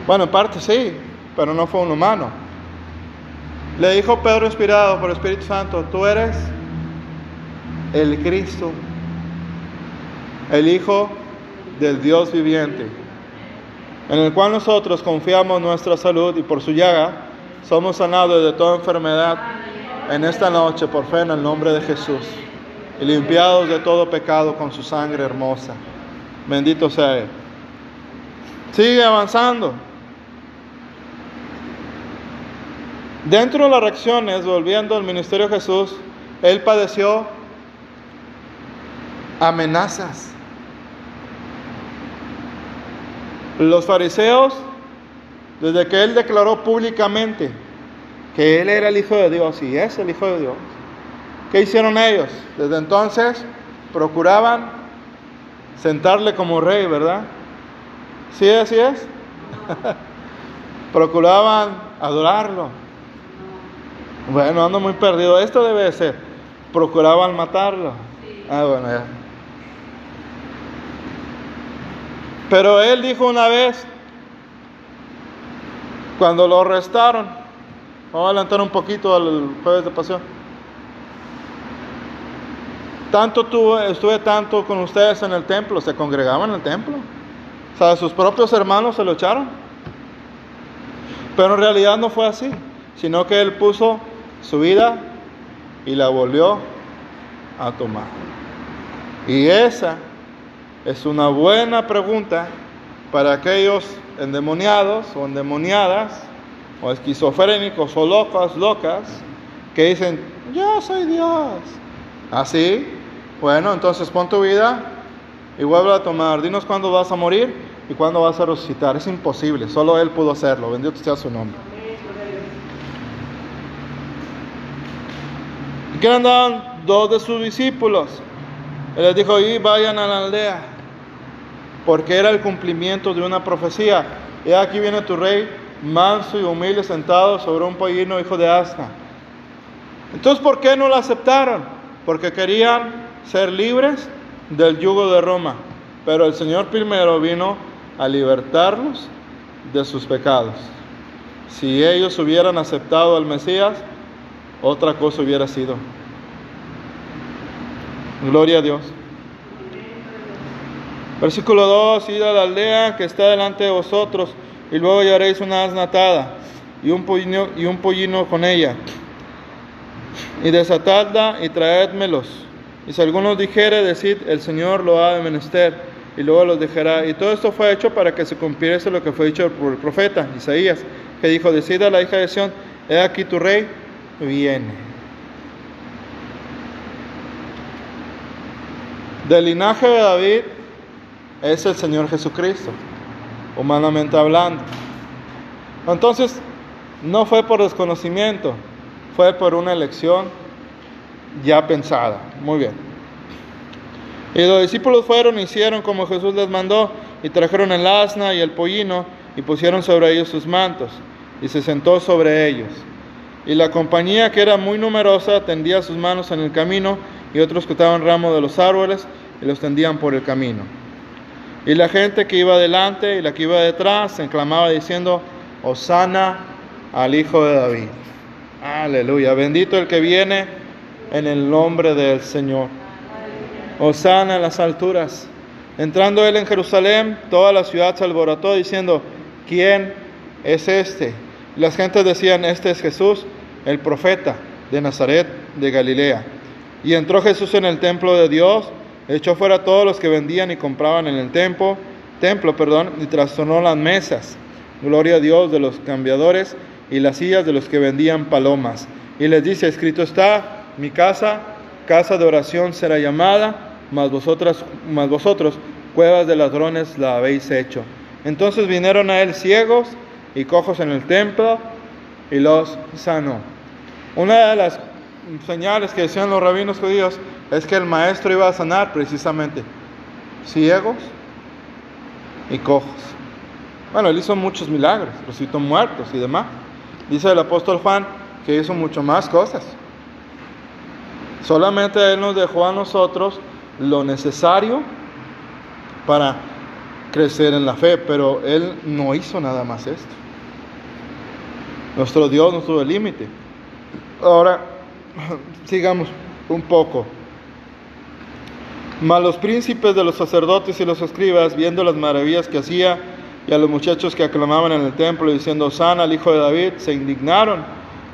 bueno, 0.07 0.25
en 0.25 0.31
parte 0.31 0.61
sí, 0.61 0.93
pero 1.37 1.55
no 1.55 1.67
fue 1.67 1.81
un 1.81 1.91
humano. 1.93 2.31
Le 3.79 3.93
dijo 3.93 4.21
Pedro 4.23 4.47
inspirado 4.47 5.01
por 5.01 5.11
el 5.11 5.17
Espíritu 5.17 5.45
Santo, 5.45 5.85
tú 5.93 6.05
eres 6.05 6.37
el 7.93 8.19
Cristo, 8.23 8.73
el 10.51 10.69
Hijo 10.69 11.09
del 11.79 12.03
Dios 12.03 12.33
viviente, 12.33 12.87
en 14.11 14.19
el 14.19 14.33
cual 14.33 14.51
nosotros 14.51 15.03
confiamos 15.03 15.61
nuestra 15.61 15.97
salud 15.97 16.37
y 16.37 16.43
por 16.43 16.61
su 16.61 16.73
llaga 16.73 17.13
somos 17.67 17.97
sanados 17.97 18.43
de 18.43 18.53
toda 18.59 18.77
enfermedad 18.77 19.39
en 20.11 20.25
esta 20.25 20.51
noche 20.51 20.89
por 20.89 21.07
fe 21.07 21.21
en 21.21 21.31
el 21.31 21.41
nombre 21.41 21.73
de 21.73 21.81
Jesús 21.81 22.27
y 23.01 23.05
limpiados 23.05 23.69
de 23.69 23.79
todo 23.79 24.11
pecado 24.11 24.57
con 24.57 24.73
su 24.73 24.83
sangre 24.83 25.23
hermosa. 25.23 25.75
Bendito 26.49 26.91
sea 26.91 27.19
Él. 27.19 27.29
Sigue 28.73 29.05
avanzando. 29.05 29.73
Dentro 33.27 33.65
de 33.65 33.71
las 33.71 33.81
reacciones, 33.81 34.45
volviendo 34.45 34.97
al 34.97 35.05
ministerio 35.05 35.49
de 35.49 35.55
Jesús, 35.55 35.95
Él 36.43 36.63
padeció 36.63 37.27
amenazas. 39.39 40.33
Los 43.61 43.85
fariseos, 43.85 44.55
desde 45.61 45.87
que 45.87 46.03
Él 46.03 46.15
declaró 46.15 46.65
públicamente 46.65 47.53
que 48.35 48.63
Él 48.63 48.71
era 48.71 48.89
el 48.89 48.97
Hijo 48.97 49.15
de 49.15 49.29
Dios 49.29 49.63
y 49.63 49.77
es 49.77 49.99
el 49.99 50.09
Hijo 50.09 50.25
de 50.25 50.41
Dios, 50.41 50.55
¿qué 51.53 51.61
hicieron 51.61 51.99
ellos? 51.99 52.31
Desde 52.57 52.79
entonces 52.79 53.45
procuraban 53.93 54.71
sentarle 55.77 56.35
como 56.35 56.63
rey, 56.63 56.87
¿verdad? 56.87 57.25
¿Sí, 58.33 58.49
así 58.49 58.79
es? 58.79 59.07
procuraban 60.95 61.71
adorarlo. 62.01 62.69
Bueno, 64.33 64.65
ando 64.65 64.81
muy 64.81 64.95
perdido. 64.95 65.39
Esto 65.39 65.63
debe 65.65 65.83
de 65.83 65.93
ser. 65.93 66.15
Procuraban 66.73 67.37
matarlo. 67.37 67.93
Ah, 68.49 68.65
bueno, 68.65 68.89
ya. 68.89 69.20
Pero 72.51 72.83
él 72.83 73.01
dijo 73.01 73.29
una 73.29 73.47
vez, 73.47 73.87
cuando 76.19 76.49
lo 76.49 76.63
arrestaron, 76.63 77.27
vamos 78.13 78.27
a 78.27 78.31
adelantar 78.31 78.61
un 78.61 78.69
poquito 78.69 79.15
al 79.15 79.55
jueves 79.63 79.85
de 79.85 79.91
pasión. 79.93 80.21
Tanto 83.13 83.47
tuve, 83.47 83.93
estuve 83.93 84.19
tanto 84.19 84.65
con 84.65 84.81
ustedes 84.81 85.23
en 85.23 85.33
el 85.33 85.45
templo, 85.45 85.81
se 85.81 85.95
congregaban 85.95 86.51
en 86.51 86.57
el 86.57 86.63
templo. 86.63 86.97
O 87.75 87.79
sea, 87.79 87.95
sus 87.95 88.13
propios 88.13 88.53
hermanos 88.53 88.97
se 88.97 89.05
lo 89.05 89.13
echaron. 89.13 89.49
Pero 91.37 91.55
en 91.55 91.61
realidad 91.61 91.97
no 91.99 92.11
fue 92.11 92.27
así, 92.27 92.51
sino 92.97 93.27
que 93.27 93.41
él 93.41 93.55
puso 93.55 94.01
su 94.43 94.59
vida 94.59 94.99
y 95.87 95.95
la 95.95 96.09
volvió 96.09 96.59
a 97.61 97.71
tomar. 97.73 98.05
Y 99.29 99.47
esa 99.47 99.97
es 100.85 101.05
una 101.05 101.29
buena 101.29 101.87
pregunta 101.87 102.49
para 103.13 103.33
aquellos 103.33 103.85
endemoniados 104.19 105.07
o 105.15 105.27
endemoniadas 105.27 106.23
o 106.83 106.91
esquizofrénicos 106.91 107.97
o 107.97 108.07
locas, 108.07 108.57
locas, 108.57 109.03
que 109.75 109.91
dicen, 109.91 110.21
yo 110.55 110.81
soy 110.81 111.05
Dios. 111.05 111.53
Así, 112.31 112.87
bueno, 113.41 113.73
entonces 113.73 114.09
pon 114.09 114.29
tu 114.29 114.41
vida 114.41 114.83
y 115.59 115.65
vuelve 115.65 115.93
a 115.93 116.03
tomar. 116.03 116.41
Dinos 116.41 116.65
cuándo 116.65 116.91
vas 116.91 117.13
a 117.13 117.17
morir 117.17 117.55
y 117.89 117.95
cuándo 117.95 118.23
vas 118.23 118.41
a 118.41 118.47
resucitar. 118.47 118.97
Es 118.97 119.07
imposible, 119.07 119.69
solo 119.69 119.99
Él 119.99 120.11
pudo 120.11 120.31
hacerlo. 120.31 120.71
Bendito 120.71 120.97
sea 120.97 121.17
su 121.17 121.31
nombre. 121.31 121.59
¿Y 125.95 125.99
qué 125.99 126.09
andaban 126.09 126.85
dos 126.87 127.11
de 127.11 127.21
sus 127.21 127.43
discípulos? 127.43 128.09
Él 128.97 129.03
les 129.03 129.15
dijo, 129.15 129.39
y 129.39 129.59
vayan 129.59 129.99
a 129.99 130.07
la 130.07 130.25
aldea, 130.25 130.63
porque 131.87 132.17
era 132.17 132.31
el 132.31 132.41
cumplimiento 132.41 133.15
de 133.15 133.23
una 133.23 133.43
profecía. 133.43 134.05
Y 134.45 134.53
aquí 134.53 134.79
viene 134.81 135.03
tu 135.03 135.17
rey, 135.17 135.49
manso 135.83 136.39
y 136.39 136.45
humilde, 136.45 136.83
sentado 136.83 137.39
sobre 137.39 137.65
un 137.65 137.75
pollino 137.75 138.19
hijo 138.21 138.37
de 138.37 138.49
asna. 138.49 138.89
Entonces, 140.15 140.43
¿por 140.43 140.61
qué 140.61 140.77
no 140.77 140.89
lo 140.89 140.97
aceptaron? 140.97 141.63
Porque 142.05 142.33
querían 142.33 142.93
ser 143.25 143.53
libres 143.53 144.09
del 144.51 144.79
yugo 144.79 145.13
de 145.13 145.21
Roma. 145.21 145.55
Pero 146.05 146.27
el 146.27 146.35
Señor 146.35 146.67
primero 146.67 147.21
vino 147.21 147.57
a 147.99 148.09
libertarlos 148.09 149.09
de 149.73 149.85
sus 149.85 150.07
pecados. 150.07 150.55
Si 151.49 151.85
ellos 151.85 152.19
hubieran 152.19 152.57
aceptado 152.59 153.17
al 153.17 153.27
Mesías, 153.27 153.77
otra 154.63 154.95
cosa 154.95 155.23
hubiera 155.23 155.47
sido. 155.47 155.77
Gloria 158.25 158.59
a 158.59 158.63
Dios. 158.63 158.81
Versículo 161.21 161.67
2, 161.67 162.09
id 162.09 162.23
a 162.23 162.33
la 162.33 162.43
aldea 162.43 162.97
que 162.97 163.05
está 163.05 163.29
delante 163.29 163.65
de 163.65 163.71
vosotros, 163.71 164.31
y 164.71 164.79
luego 164.79 165.01
hallaréis 165.01 165.41
una 165.41 165.65
asna 165.65 165.83
atada 165.83 166.35
y 166.83 166.91
un 166.91 167.05
pollino, 167.05 167.49
y 167.57 167.67
un 167.67 167.77
pollino 167.77 168.27
con 168.27 168.43
ella. 168.45 168.75
Y 170.43 170.51
desatadla 170.51 171.39
y 171.43 171.51
traédmelos. 171.51 172.27
Y 172.87 172.95
si 172.95 173.03
alguno 173.03 173.37
dijere, 173.37 173.83
decid, 173.83 174.17
el 174.27 174.41
Señor 174.41 174.83
lo 174.83 175.05
ha 175.05 175.15
de 175.15 175.23
menester, 175.23 175.75
y 176.17 176.23
luego 176.23 176.45
los 176.47 176.61
dejará. 176.61 177.07
Y 177.07 177.13
todo 177.13 177.33
esto 177.33 177.53
fue 177.53 177.71
hecho 177.71 177.91
para 177.91 178.15
que 178.15 178.25
se 178.25 178.37
cumpliese 178.37 178.91
lo 178.91 179.03
que 179.03 179.13
fue 179.13 179.27
dicho 179.27 179.51
por 179.53 179.73
el 179.73 179.79
profeta 179.79 180.27
Isaías, 180.35 180.81
que 181.21 181.29
dijo, 181.29 181.53
decid 181.53 181.83
a 181.83 181.91
la 181.91 182.01
hija 182.01 182.17
de 182.17 182.29
Sión, 182.29 182.51
he 182.89 182.99
aquí 182.99 183.25
tu 183.25 183.39
rey 183.39 183.69
viene. 184.21 184.73
Del 189.29 189.45
linaje 189.45 189.87
de 189.87 189.99
David 189.99 190.41
es 191.43 191.65
el 191.67 191.75
Señor 191.75 192.09
Jesucristo, 192.09 192.71
humanamente 193.57 194.17
hablando. 194.17 194.63
Entonces, 195.87 196.41
no 197.03 197.25
fue 197.25 197.43
por 197.43 197.63
desconocimiento, 197.63 198.55
fue 199.17 199.33
por 199.33 199.55
una 199.55 199.73
elección 199.73 200.27
ya 201.45 201.67
pensada. 201.67 202.21
Muy 202.43 202.59
bien. 202.59 202.73
Y 204.35 204.47
los 204.47 204.63
discípulos 204.63 205.05
fueron 205.07 205.39
hicieron 205.39 205.83
como 205.83 206.07
Jesús 206.07 206.35
les 206.35 206.49
mandó, 206.49 206.93
y 207.23 207.31
trajeron 207.31 207.73
el 207.73 207.87
asna 207.87 208.33
y 208.35 208.41
el 208.41 208.53
pollino, 208.53 209.05
y 209.37 209.43
pusieron 209.43 209.83
sobre 209.83 210.13
ellos 210.13 210.29
sus 210.29 210.47
mantos, 210.47 210.91
y 211.43 211.49
se 211.49 211.63
sentó 211.63 212.01
sobre 212.01 212.49
ellos. 212.49 212.69
Y 213.47 213.55
la 213.55 213.71
compañía, 213.71 214.31
que 214.31 214.43
era 214.43 214.57
muy 214.57 214.79
numerosa, 214.79 215.45
tendía 215.45 215.83
sus 215.83 215.97
manos 215.97 216.31
en 216.31 216.41
el 216.41 216.53
camino, 216.53 216.99
y 217.33 217.41
otros 217.41 217.67
cortaban 217.67 218.05
ramos 218.05 218.35
de 218.35 218.41
los 218.41 218.59
árboles 218.59 219.07
y 219.41 219.47
los 219.47 219.61
tendían 219.61 219.99
por 219.99 220.15
el 220.15 220.23
camino. 220.23 220.80
Y 221.67 221.75
la 221.75 221.89
gente 221.89 222.27
que 222.27 222.37
iba 222.37 222.59
delante 222.59 223.17
y 223.17 223.23
la 223.23 223.35
que 223.35 223.43
iba 223.43 223.61
detrás 223.61 224.13
se 224.13 224.25
enclamaba 224.25 224.71
diciendo, 224.71 225.23
Osana 225.63 226.39
al 226.93 227.15
Hijo 227.15 227.45
de 227.45 227.55
David. 227.55 227.89
Aleluya, 228.63 229.35
bendito 229.35 229.79
el 229.79 229.87
que 229.87 230.01
viene 230.01 230.47
en 231.13 231.27
el 231.27 231.51
nombre 231.51 231.95
del 231.95 232.21
Señor. 232.21 232.69
Osana 233.79 234.37
en 234.37 234.43
las 234.43 234.59
alturas. 234.59 235.29
Entrando 235.79 236.27
él 236.27 236.37
en 236.37 236.47
Jerusalén, 236.47 237.19
toda 237.31 237.53
la 237.53 237.65
ciudad 237.65 237.95
se 237.95 238.05
alborotó 238.05 238.55
diciendo, 238.55 239.03
¿quién 239.49 239.95
es 240.45 240.69
este? 240.69 241.15
Las 241.57 241.77
gentes 241.77 242.05
decían, 242.05 242.45
este 242.45 242.71
es 242.71 242.81
Jesús, 242.81 243.27
el 243.67 243.79
profeta 243.79 244.37
de 244.71 244.81
Nazaret 244.81 245.27
de 245.57 245.71
Galilea. 245.71 246.25
Y 246.85 246.95
entró 246.95 247.21
Jesús 247.21 247.55
en 247.55 247.65
el 247.65 247.79
templo 247.79 248.15
de 248.15 248.29
Dios, 248.29 248.71
echó 249.17 249.35
fuera 249.35 249.65
todos 249.65 249.85
los 249.85 249.99
que 249.99 250.09
vendían 250.09 250.51
y 250.51 250.57
compraban 250.57 251.07
en 251.07 251.17
el 251.17 251.31
templo, 251.31 251.77
templo, 252.21 252.57
perdón, 252.57 252.93
y 253.01 253.07
trastornó 253.07 253.61
las 253.61 253.77
mesas. 253.77 254.37
Gloria 254.83 255.17
a 255.17 255.21
Dios 255.21 255.51
de 255.51 255.59
los 255.59 255.79
cambiadores 255.81 256.57
y 256.91 257.01
las 257.01 257.17
sillas 257.17 257.45
de 257.45 257.53
los 257.53 257.69
que 257.69 257.79
vendían 257.79 258.27
palomas. 258.27 258.89
Y 259.19 259.29
les 259.29 259.43
dice, 259.43 259.69
escrito 259.69 260.03
está, 260.03 260.65
mi 260.79 260.91
casa, 260.91 261.41
casa 261.87 262.17
de 262.19 262.25
oración 262.25 262.73
será 262.73 262.99
llamada, 262.99 263.77
mas 263.91 264.11
vosotras, 264.11 264.65
mas 264.91 265.09
vosotros, 265.09 265.59
cuevas 265.95 266.27
de 266.27 266.37
ladrones 266.37 266.97
la 266.97 267.17
habéis 267.17 267.51
hecho. 267.51 267.83
Entonces 268.25 268.67
vinieron 268.67 269.11
a 269.11 269.21
él 269.21 269.35
ciegos 269.35 269.89
y 270.35 270.45
cojos 270.45 270.81
en 270.81 270.91
el 270.91 271.03
templo 271.07 271.59
y 272.31 272.39
los 272.39 272.79
sanó. 272.95 273.39
Una 274.17 274.51
de 274.51 274.57
las 274.57 274.79
señales 275.47 275.93
que 275.93 276.03
decían 276.03 276.31
los 276.31 276.41
rabinos 276.41 276.79
judíos 276.79 277.19
es 277.51 277.67
que 277.67 277.77
el 277.77 277.85
maestro 277.85 278.33
iba 278.33 278.49
a 278.49 278.53
sanar 278.53 278.93
precisamente 278.93 279.63
ciegos 280.45 280.97
y 282.49 282.59
cojos. 282.59 282.91
Bueno, 283.93 284.09
él 284.09 284.19
hizo 284.19 284.37
muchos 284.37 284.69
milagros, 284.69 285.09
resucitó 285.27 285.59
muertos 285.59 286.09
y 286.13 286.19
demás. 286.19 286.47
Dice 287.09 287.31
el 287.31 287.39
apóstol 287.39 287.79
Juan 287.79 288.07
que 288.47 288.57
hizo 288.57 288.73
mucho 288.73 289.03
más 289.03 289.29
cosas. 289.29 289.65
Solamente 291.43 292.13
Él 292.13 292.21
nos 292.21 292.37
dejó 292.37 292.67
a 292.67 292.73
nosotros 292.73 293.41
lo 293.81 294.05
necesario 294.05 294.83
para 296.07 296.37
crecer 297.13 297.55
en 297.55 297.67
la 297.67 297.75
fe, 297.75 297.99
pero 297.99 298.41
Él 298.45 298.75
no 298.85 299.15
hizo 299.15 299.41
nada 299.41 299.65
más 299.65 299.87
esto. 299.87 300.15
Nuestro 301.97 302.29
Dios 302.29 302.53
no 302.53 302.61
tuvo 302.61 302.85
límite. 302.85 303.27
Ahora, 304.23 304.61
sigamos 305.65 306.09
un 306.49 306.63
poco. 306.63 307.07
Mas 309.01 309.23
los 309.23 309.39
príncipes 309.39 309.95
de 309.95 310.05
los 310.05 310.17
sacerdotes 310.17 310.79
y 310.79 310.85
los 310.85 311.01
escribas, 311.01 311.57
viendo 311.57 311.83
las 311.83 311.95
maravillas 311.95 312.49
que 312.49 312.59
hacía, 312.59 312.99
y 313.47 313.55
a 313.55 313.59
los 313.59 313.71
muchachos 313.71 314.15
que 314.15 314.25
aclamaban 314.25 314.73
en 314.73 314.83
el 314.83 314.93
templo 314.93 315.33
diciendo, 315.33 315.71
sana 315.71 316.03
al 316.03 316.13
hijo 316.13 316.31
de 316.33 316.39
David, 316.39 316.73
se 316.77 316.93
indignaron. 316.93 317.65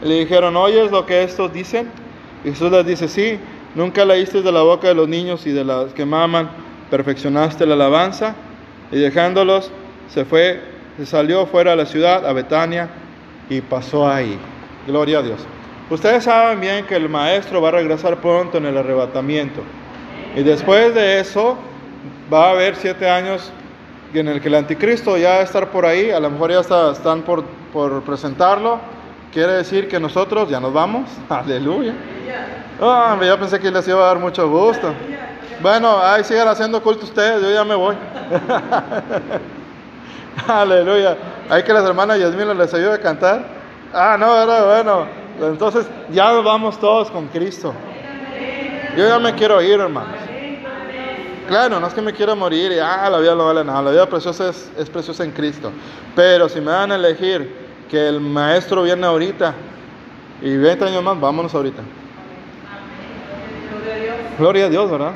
Y 0.01 0.09
le 0.09 0.21
dijeron, 0.21 0.57
¿oyes 0.57 0.93
lo 0.93 1.05
que 1.05 1.25
estos 1.25 1.53
dicen? 1.53 1.91
Y 2.45 2.51
Jesús 2.51 2.71
les 2.71 2.87
dice, 2.87 3.09
sí, 3.09 3.39
nunca 3.75 4.05
leíste 4.05 4.43
de 4.43 4.53
la 4.53 4.63
boca 4.63 4.87
de 4.87 4.95
los 4.95 5.09
niños 5.09 5.45
y 5.47 5.51
de 5.51 5.65
las 5.65 5.93
que 5.93 6.07
maman, 6.07 6.49
perfeccionaste 6.89 7.67
la 7.67 7.75
alabanza. 7.75 8.37
Y 8.93 8.99
dejándolos, 8.99 9.73
se 10.09 10.25
fue, 10.25 10.63
se 10.97 11.07
salió 11.07 11.47
fuera 11.47 11.73
de 11.73 11.79
la 11.79 11.87
ciudad, 11.87 12.25
a 12.25 12.33
Betania, 12.33 12.89
y 13.51 13.61
pasó 13.61 14.09
ahí. 14.09 14.39
Gloria 14.87 15.19
a 15.19 15.23
Dios. 15.23 15.41
Ustedes 15.91 16.23
saben 16.23 16.61
bien 16.61 16.87
que 16.87 16.95
el 16.95 17.09
maestro 17.09 17.61
va 17.61 17.71
a 17.71 17.73
regresar 17.73 18.21
pronto 18.21 18.59
en 18.59 18.67
el 18.67 18.77
arrebatamiento. 18.77 19.63
Y 20.37 20.43
después 20.43 20.95
de 20.95 21.19
eso 21.19 21.57
va 22.33 22.49
a 22.49 22.51
haber 22.51 22.77
siete 22.77 23.09
años 23.09 23.51
en 24.21 24.29
el 24.29 24.41
que 24.41 24.49
el 24.49 24.55
anticristo 24.55 25.17
ya 25.17 25.31
va 25.31 25.37
a 25.37 25.43
estar 25.43 25.71
por 25.71 25.85
ahí, 25.85 26.11
a 26.11 26.21
lo 26.21 26.31
mejor 26.31 26.51
ya 26.51 26.61
están 26.91 27.23
por, 27.23 27.45
por 27.73 28.03
presentarlo. 28.03 28.79
Quiere 29.33 29.53
decir 29.53 29.89
que 29.89 29.99
nosotros 30.01 30.49
ya 30.49 30.61
nos 30.61 30.73
vamos. 30.73 31.11
Aleluya. 31.29 31.95
Oh, 32.81 33.17
ya 33.23 33.39
pensé 33.39 33.59
que 33.59 33.71
les 33.71 33.87
iba 33.89 34.03
a 34.03 34.07
dar 34.09 34.19
mucho 34.19 34.49
gusto. 34.49 34.93
Bueno, 35.63 35.99
ahí 36.03 36.23
sigan 36.23 36.49
haciendo 36.49 36.83
culto 36.83 37.05
ustedes, 37.05 37.43
yo 37.43 37.51
ya 37.51 37.65
me 37.65 37.75
voy. 37.75 37.97
Aleluya. 40.47 41.17
Hay 41.49 41.63
que 41.63 41.73
las 41.73 41.85
hermanas 41.85 42.19
Yasmina 42.19 42.53
les 42.53 42.73
ayude 42.75 42.93
a 42.93 43.01
cantar. 43.01 43.47
Ah, 43.93 44.17
no, 44.19 44.37
era 44.37 44.65
bueno. 44.65 45.07
Entonces 45.41 45.87
ya 46.11 46.33
nos 46.33 46.45
vamos 46.45 46.79
todos 46.79 47.11
con 47.11 47.29
Cristo. 47.29 47.73
Yo 48.97 49.07
ya 49.07 49.19
me 49.19 49.35
quiero 49.35 49.61
ir, 49.63 49.81
hermanos. 49.81 50.26
Claro, 51.49 51.79
no 51.79 51.87
es 51.87 51.95
que 51.95 52.03
me 52.03 52.13
quiera 52.13 52.35
morir 52.35 52.73
y 52.73 52.79
ah, 52.79 53.09
la 53.09 53.19
vida 53.19 53.35
no 53.35 53.47
vale 53.47 53.65
nada. 53.65 53.83
La 53.83 53.91
vida 53.93 54.07
preciosa 54.09 54.49
es, 54.49 54.71
es 54.77 54.91
preciosa 54.91 55.25
en 55.25 55.31
Cristo. 55.31 55.71
Pero 56.15 56.49
si 56.49 56.61
me 56.61 56.73
van 56.73 56.91
a 56.91 56.97
elegir 56.97 57.67
que 57.89 58.09
el 58.09 58.21
maestro 58.21 58.83
viene 58.83 59.07
ahorita 59.07 59.55
y 60.43 60.57
20 60.57 60.85
años 60.87 61.03
más, 61.03 61.21
vámonos 61.21 61.55
ahorita. 61.55 61.83
Gloria 64.39 64.67
a 64.67 64.69
Dios, 64.69 64.91
¿verdad? 64.91 65.13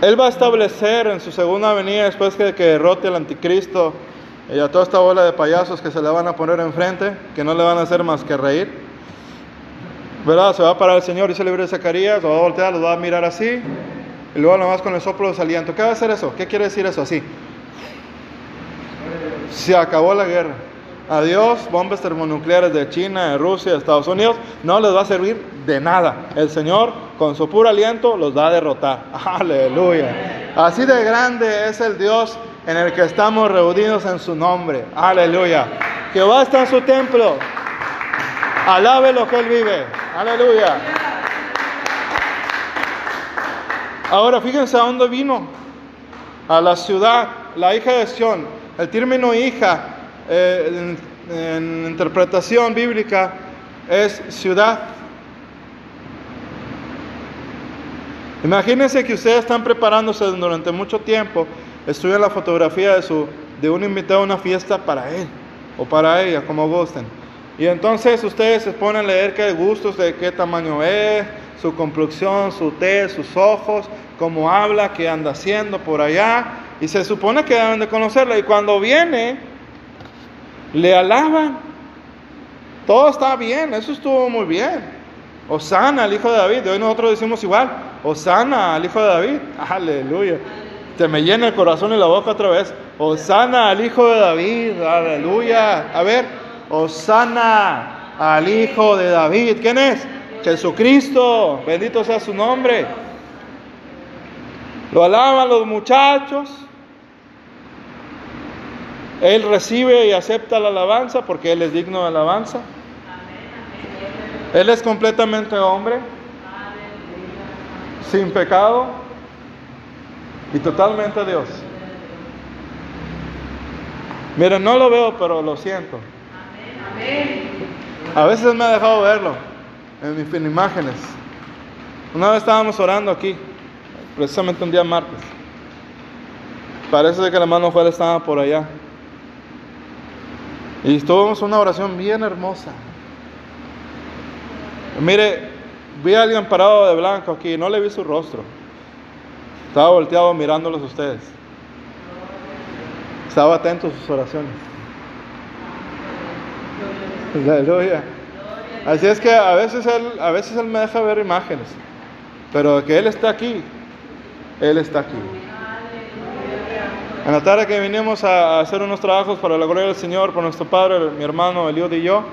Él 0.00 0.18
va 0.18 0.26
a 0.26 0.28
establecer 0.30 1.06
en 1.08 1.20
su 1.20 1.30
segunda 1.30 1.74
venida, 1.74 2.04
después 2.04 2.34
que, 2.34 2.54
que 2.54 2.64
derrote 2.64 3.08
al 3.08 3.16
anticristo 3.16 3.92
y 4.52 4.58
a 4.58 4.70
toda 4.70 4.84
esta 4.84 4.98
bola 4.98 5.24
de 5.24 5.34
payasos 5.34 5.82
que 5.82 5.90
se 5.90 6.00
le 6.00 6.08
van 6.08 6.26
a 6.26 6.34
poner 6.34 6.58
enfrente, 6.60 7.16
que 7.36 7.44
no 7.44 7.54
le 7.54 7.62
van 7.62 7.76
a 7.76 7.82
hacer 7.82 8.02
más 8.02 8.24
que 8.24 8.36
reír. 8.36 8.79
¿Verdad? 10.24 10.54
Se 10.54 10.62
va 10.62 10.70
a 10.70 10.78
parar 10.78 10.96
el 10.96 11.02
Señor, 11.02 11.28
dice 11.28 11.42
el 11.42 11.46
libro 11.46 11.62
de 11.62 11.68
Zacarías, 11.68 12.22
lo 12.22 12.30
va 12.30 12.36
a 12.36 12.40
voltear, 12.42 12.72
lo 12.74 12.82
va 12.82 12.92
a 12.92 12.96
mirar 12.96 13.24
así, 13.24 13.62
y 14.34 14.38
luego 14.38 14.58
nomás 14.58 14.82
con 14.82 14.94
el 14.94 15.00
soplo 15.00 15.32
de 15.32 15.40
aliento. 15.40 15.74
¿Qué 15.74 15.82
va 15.82 15.88
a 15.88 15.92
hacer 15.92 16.10
eso? 16.10 16.34
¿Qué 16.36 16.46
quiere 16.46 16.66
decir 16.66 16.84
eso? 16.84 17.02
Así. 17.02 17.22
Se 19.50 19.74
acabó 19.74 20.14
la 20.14 20.24
guerra. 20.24 20.54
Adiós, 21.08 21.68
bombas 21.72 22.00
termonucleares 22.00 22.72
de 22.72 22.88
China, 22.88 23.32
de 23.32 23.38
Rusia, 23.38 23.72
de 23.72 23.78
Estados 23.78 24.06
Unidos, 24.06 24.36
no 24.62 24.78
les 24.78 24.94
va 24.94 25.00
a 25.00 25.04
servir 25.04 25.44
de 25.66 25.80
nada. 25.80 26.28
El 26.36 26.50
Señor, 26.50 26.92
con 27.18 27.34
su 27.34 27.48
puro 27.48 27.68
aliento, 27.68 28.16
los 28.16 28.36
va 28.36 28.48
a 28.48 28.50
derrotar. 28.50 29.04
Aleluya. 29.24 30.52
Así 30.54 30.84
de 30.84 31.02
grande 31.02 31.68
es 31.68 31.80
el 31.80 31.98
Dios 31.98 32.38
en 32.66 32.76
el 32.76 32.92
que 32.92 33.02
estamos 33.02 33.50
reunidos 33.50 34.04
en 34.04 34.18
su 34.18 34.36
nombre. 34.36 34.84
Aleluya. 34.94 35.66
Jehová 36.12 36.42
está 36.42 36.60
en 36.60 36.66
su 36.66 36.80
templo. 36.82 37.36
Alabe 38.66 39.12
lo 39.12 39.26
que 39.26 39.38
Él 39.40 39.46
vive. 39.46 39.99
Aleluya. 40.16 40.76
Ahora 44.10 44.40
fíjense 44.40 44.76
a 44.76 44.80
dónde 44.80 45.08
vino. 45.08 45.46
A 46.48 46.60
la 46.60 46.74
ciudad, 46.74 47.28
la 47.54 47.76
hija 47.76 47.92
de 47.92 48.06
Sión. 48.08 48.44
El 48.76 48.88
término 48.88 49.32
hija 49.32 49.84
eh, 50.28 50.96
en, 51.30 51.86
interpretación 51.88 52.74
bíblica 52.74 53.34
es 53.88 54.20
ciudad. 54.30 54.80
Imagínense 58.42 59.04
que 59.04 59.14
ustedes 59.14 59.40
están 59.40 59.62
preparándose 59.62 60.24
durante 60.24 60.72
mucho 60.72 60.98
tiempo, 60.98 61.46
estudian 61.86 62.22
la 62.22 62.30
fotografía 62.30 62.96
de, 62.96 63.02
su, 63.02 63.28
de 63.60 63.70
un 63.70 63.84
invitado 63.84 64.20
a 64.20 64.24
una 64.24 64.38
fiesta 64.38 64.78
para 64.78 65.08
él 65.14 65.28
o 65.78 65.84
para 65.84 66.22
ella, 66.22 66.44
como 66.44 66.66
gusten. 66.66 67.19
Y 67.60 67.66
entonces 67.66 68.24
ustedes 68.24 68.62
se 68.62 68.72
ponen 68.72 69.04
a 69.04 69.06
leer 69.06 69.34
qué 69.34 69.52
gustos, 69.52 69.98
de 69.98 70.14
qué 70.14 70.32
tamaño 70.32 70.82
es, 70.82 71.26
su 71.60 71.76
complexión, 71.76 72.50
su 72.52 72.70
tez, 72.70 73.12
sus 73.12 73.36
ojos, 73.36 73.86
cómo 74.18 74.50
habla, 74.50 74.94
qué 74.94 75.06
anda 75.10 75.32
haciendo 75.32 75.78
por 75.78 76.00
allá. 76.00 76.46
Y 76.80 76.88
se 76.88 77.04
supone 77.04 77.44
que 77.44 77.54
deben 77.54 77.80
de 77.80 77.86
conocerla. 77.86 78.38
Y 78.38 78.44
cuando 78.44 78.80
viene, 78.80 79.38
le 80.72 80.94
alaban. 80.94 81.58
Todo 82.86 83.10
está 83.10 83.36
bien, 83.36 83.74
eso 83.74 83.92
estuvo 83.92 84.30
muy 84.30 84.46
bien. 84.46 84.80
Osana 85.46 86.04
al 86.04 86.14
hijo 86.14 86.32
de 86.32 86.38
David. 86.38 86.66
Hoy 86.66 86.78
nosotros 86.78 87.10
decimos 87.10 87.44
igual. 87.44 87.70
Osana 88.02 88.76
al 88.76 88.86
hijo 88.86 89.02
de 89.02 89.06
David. 89.06 89.38
Aleluya. 89.68 90.38
Te 90.96 91.06
me 91.06 91.22
llena 91.22 91.48
el 91.48 91.54
corazón 91.54 91.92
y 91.92 91.98
la 91.98 92.06
boca 92.06 92.30
otra 92.30 92.48
vez. 92.48 92.72
Osana 92.96 93.68
al 93.68 93.84
hijo 93.84 94.08
de 94.08 94.18
David. 94.18 94.80
Aleluya. 94.80 95.90
A 95.92 96.02
ver. 96.02 96.49
Osana 96.70 98.14
al 98.18 98.48
hijo 98.48 98.96
de 98.96 99.10
David. 99.10 99.58
¿Quién 99.60 99.76
es? 99.76 100.06
Jesucristo. 100.42 101.62
Bendito 101.66 102.02
sea 102.04 102.20
su 102.20 102.32
nombre. 102.32 102.86
Lo 104.92 105.04
alaban 105.04 105.48
los 105.48 105.66
muchachos. 105.66 106.50
Él 109.20 109.42
recibe 109.48 110.06
y 110.06 110.12
acepta 110.12 110.58
la 110.58 110.68
alabanza 110.68 111.26
porque 111.26 111.52
Él 111.52 111.62
es 111.62 111.72
digno 111.72 112.02
de 112.02 112.08
alabanza. 112.08 112.60
Él 114.54 114.68
es 114.68 114.82
completamente 114.82 115.56
hombre, 115.56 116.00
sin 118.10 118.32
pecado 118.32 118.86
y 120.52 120.58
totalmente 120.58 121.24
Dios. 121.24 121.48
Miren, 124.36 124.64
no 124.64 124.76
lo 124.76 124.90
veo, 124.90 125.16
pero 125.18 125.42
lo 125.42 125.56
siento. 125.56 126.00
A 128.14 128.26
veces 128.26 128.54
me 128.54 128.64
ha 128.64 128.72
dejado 128.72 129.02
verlo 129.02 129.34
en 130.02 130.34
en 130.34 130.46
imágenes. 130.46 130.94
Una 132.14 132.30
vez 132.30 132.38
estábamos 132.38 132.78
orando 132.80 133.10
aquí, 133.10 133.36
precisamente 134.16 134.64
un 134.64 134.70
día 134.70 134.82
martes. 134.82 135.20
Parece 136.90 137.30
que 137.30 137.38
la 137.38 137.46
mano 137.46 137.70
Juan 137.70 137.86
estaba 137.86 138.18
por 138.24 138.38
allá. 138.38 138.66
Y 140.82 140.98
tuvimos 141.00 141.40
una 141.42 141.58
oración 141.58 141.96
bien 141.96 142.22
hermosa. 142.22 142.72
Mire, 145.00 145.50
vi 146.02 146.14
a 146.14 146.22
alguien 146.22 146.46
parado 146.46 146.88
de 146.88 146.96
blanco 146.96 147.32
aquí, 147.32 147.56
no 147.56 147.68
le 147.68 147.78
vi 147.78 147.90
su 147.90 148.02
rostro. 148.02 148.42
Estaba 149.68 149.90
volteado 149.90 150.34
mirándolos 150.34 150.82
a 150.82 150.84
ustedes. 150.84 151.20
Estaba 153.28 153.54
atento 153.54 153.86
a 153.86 153.90
sus 153.90 154.10
oraciones. 154.10 154.69
Aleluya. 157.34 158.02
Así 158.86 159.06
es 159.06 159.20
que 159.20 159.32
a 159.32 159.54
veces 159.54 159.86
él, 159.86 160.12
a 160.18 160.30
veces 160.30 160.56
él 160.56 160.66
me 160.66 160.80
deja 160.80 161.00
ver 161.02 161.18
imágenes, 161.18 161.68
pero 162.52 162.84
que 162.84 162.98
él 162.98 163.06
está 163.06 163.28
aquí, 163.28 163.62
él 164.60 164.78
está 164.78 165.00
aquí. 165.00 165.16
En 167.26 167.32
la 167.32 167.42
tarde 167.42 167.66
que 167.66 167.78
vinimos 167.78 168.24
a 168.24 168.60
hacer 168.60 168.82
unos 168.82 168.98
trabajos 168.98 169.38
para 169.38 169.58
la 169.58 169.66
gloria 169.66 169.84
del 169.84 169.94
Señor, 169.94 170.32
por 170.32 170.42
nuestro 170.42 170.64
padre, 170.64 171.10
mi 171.10 171.22
hermano 171.22 171.68
Eliud 171.68 171.92
y 171.92 172.02
yo, 172.02 172.24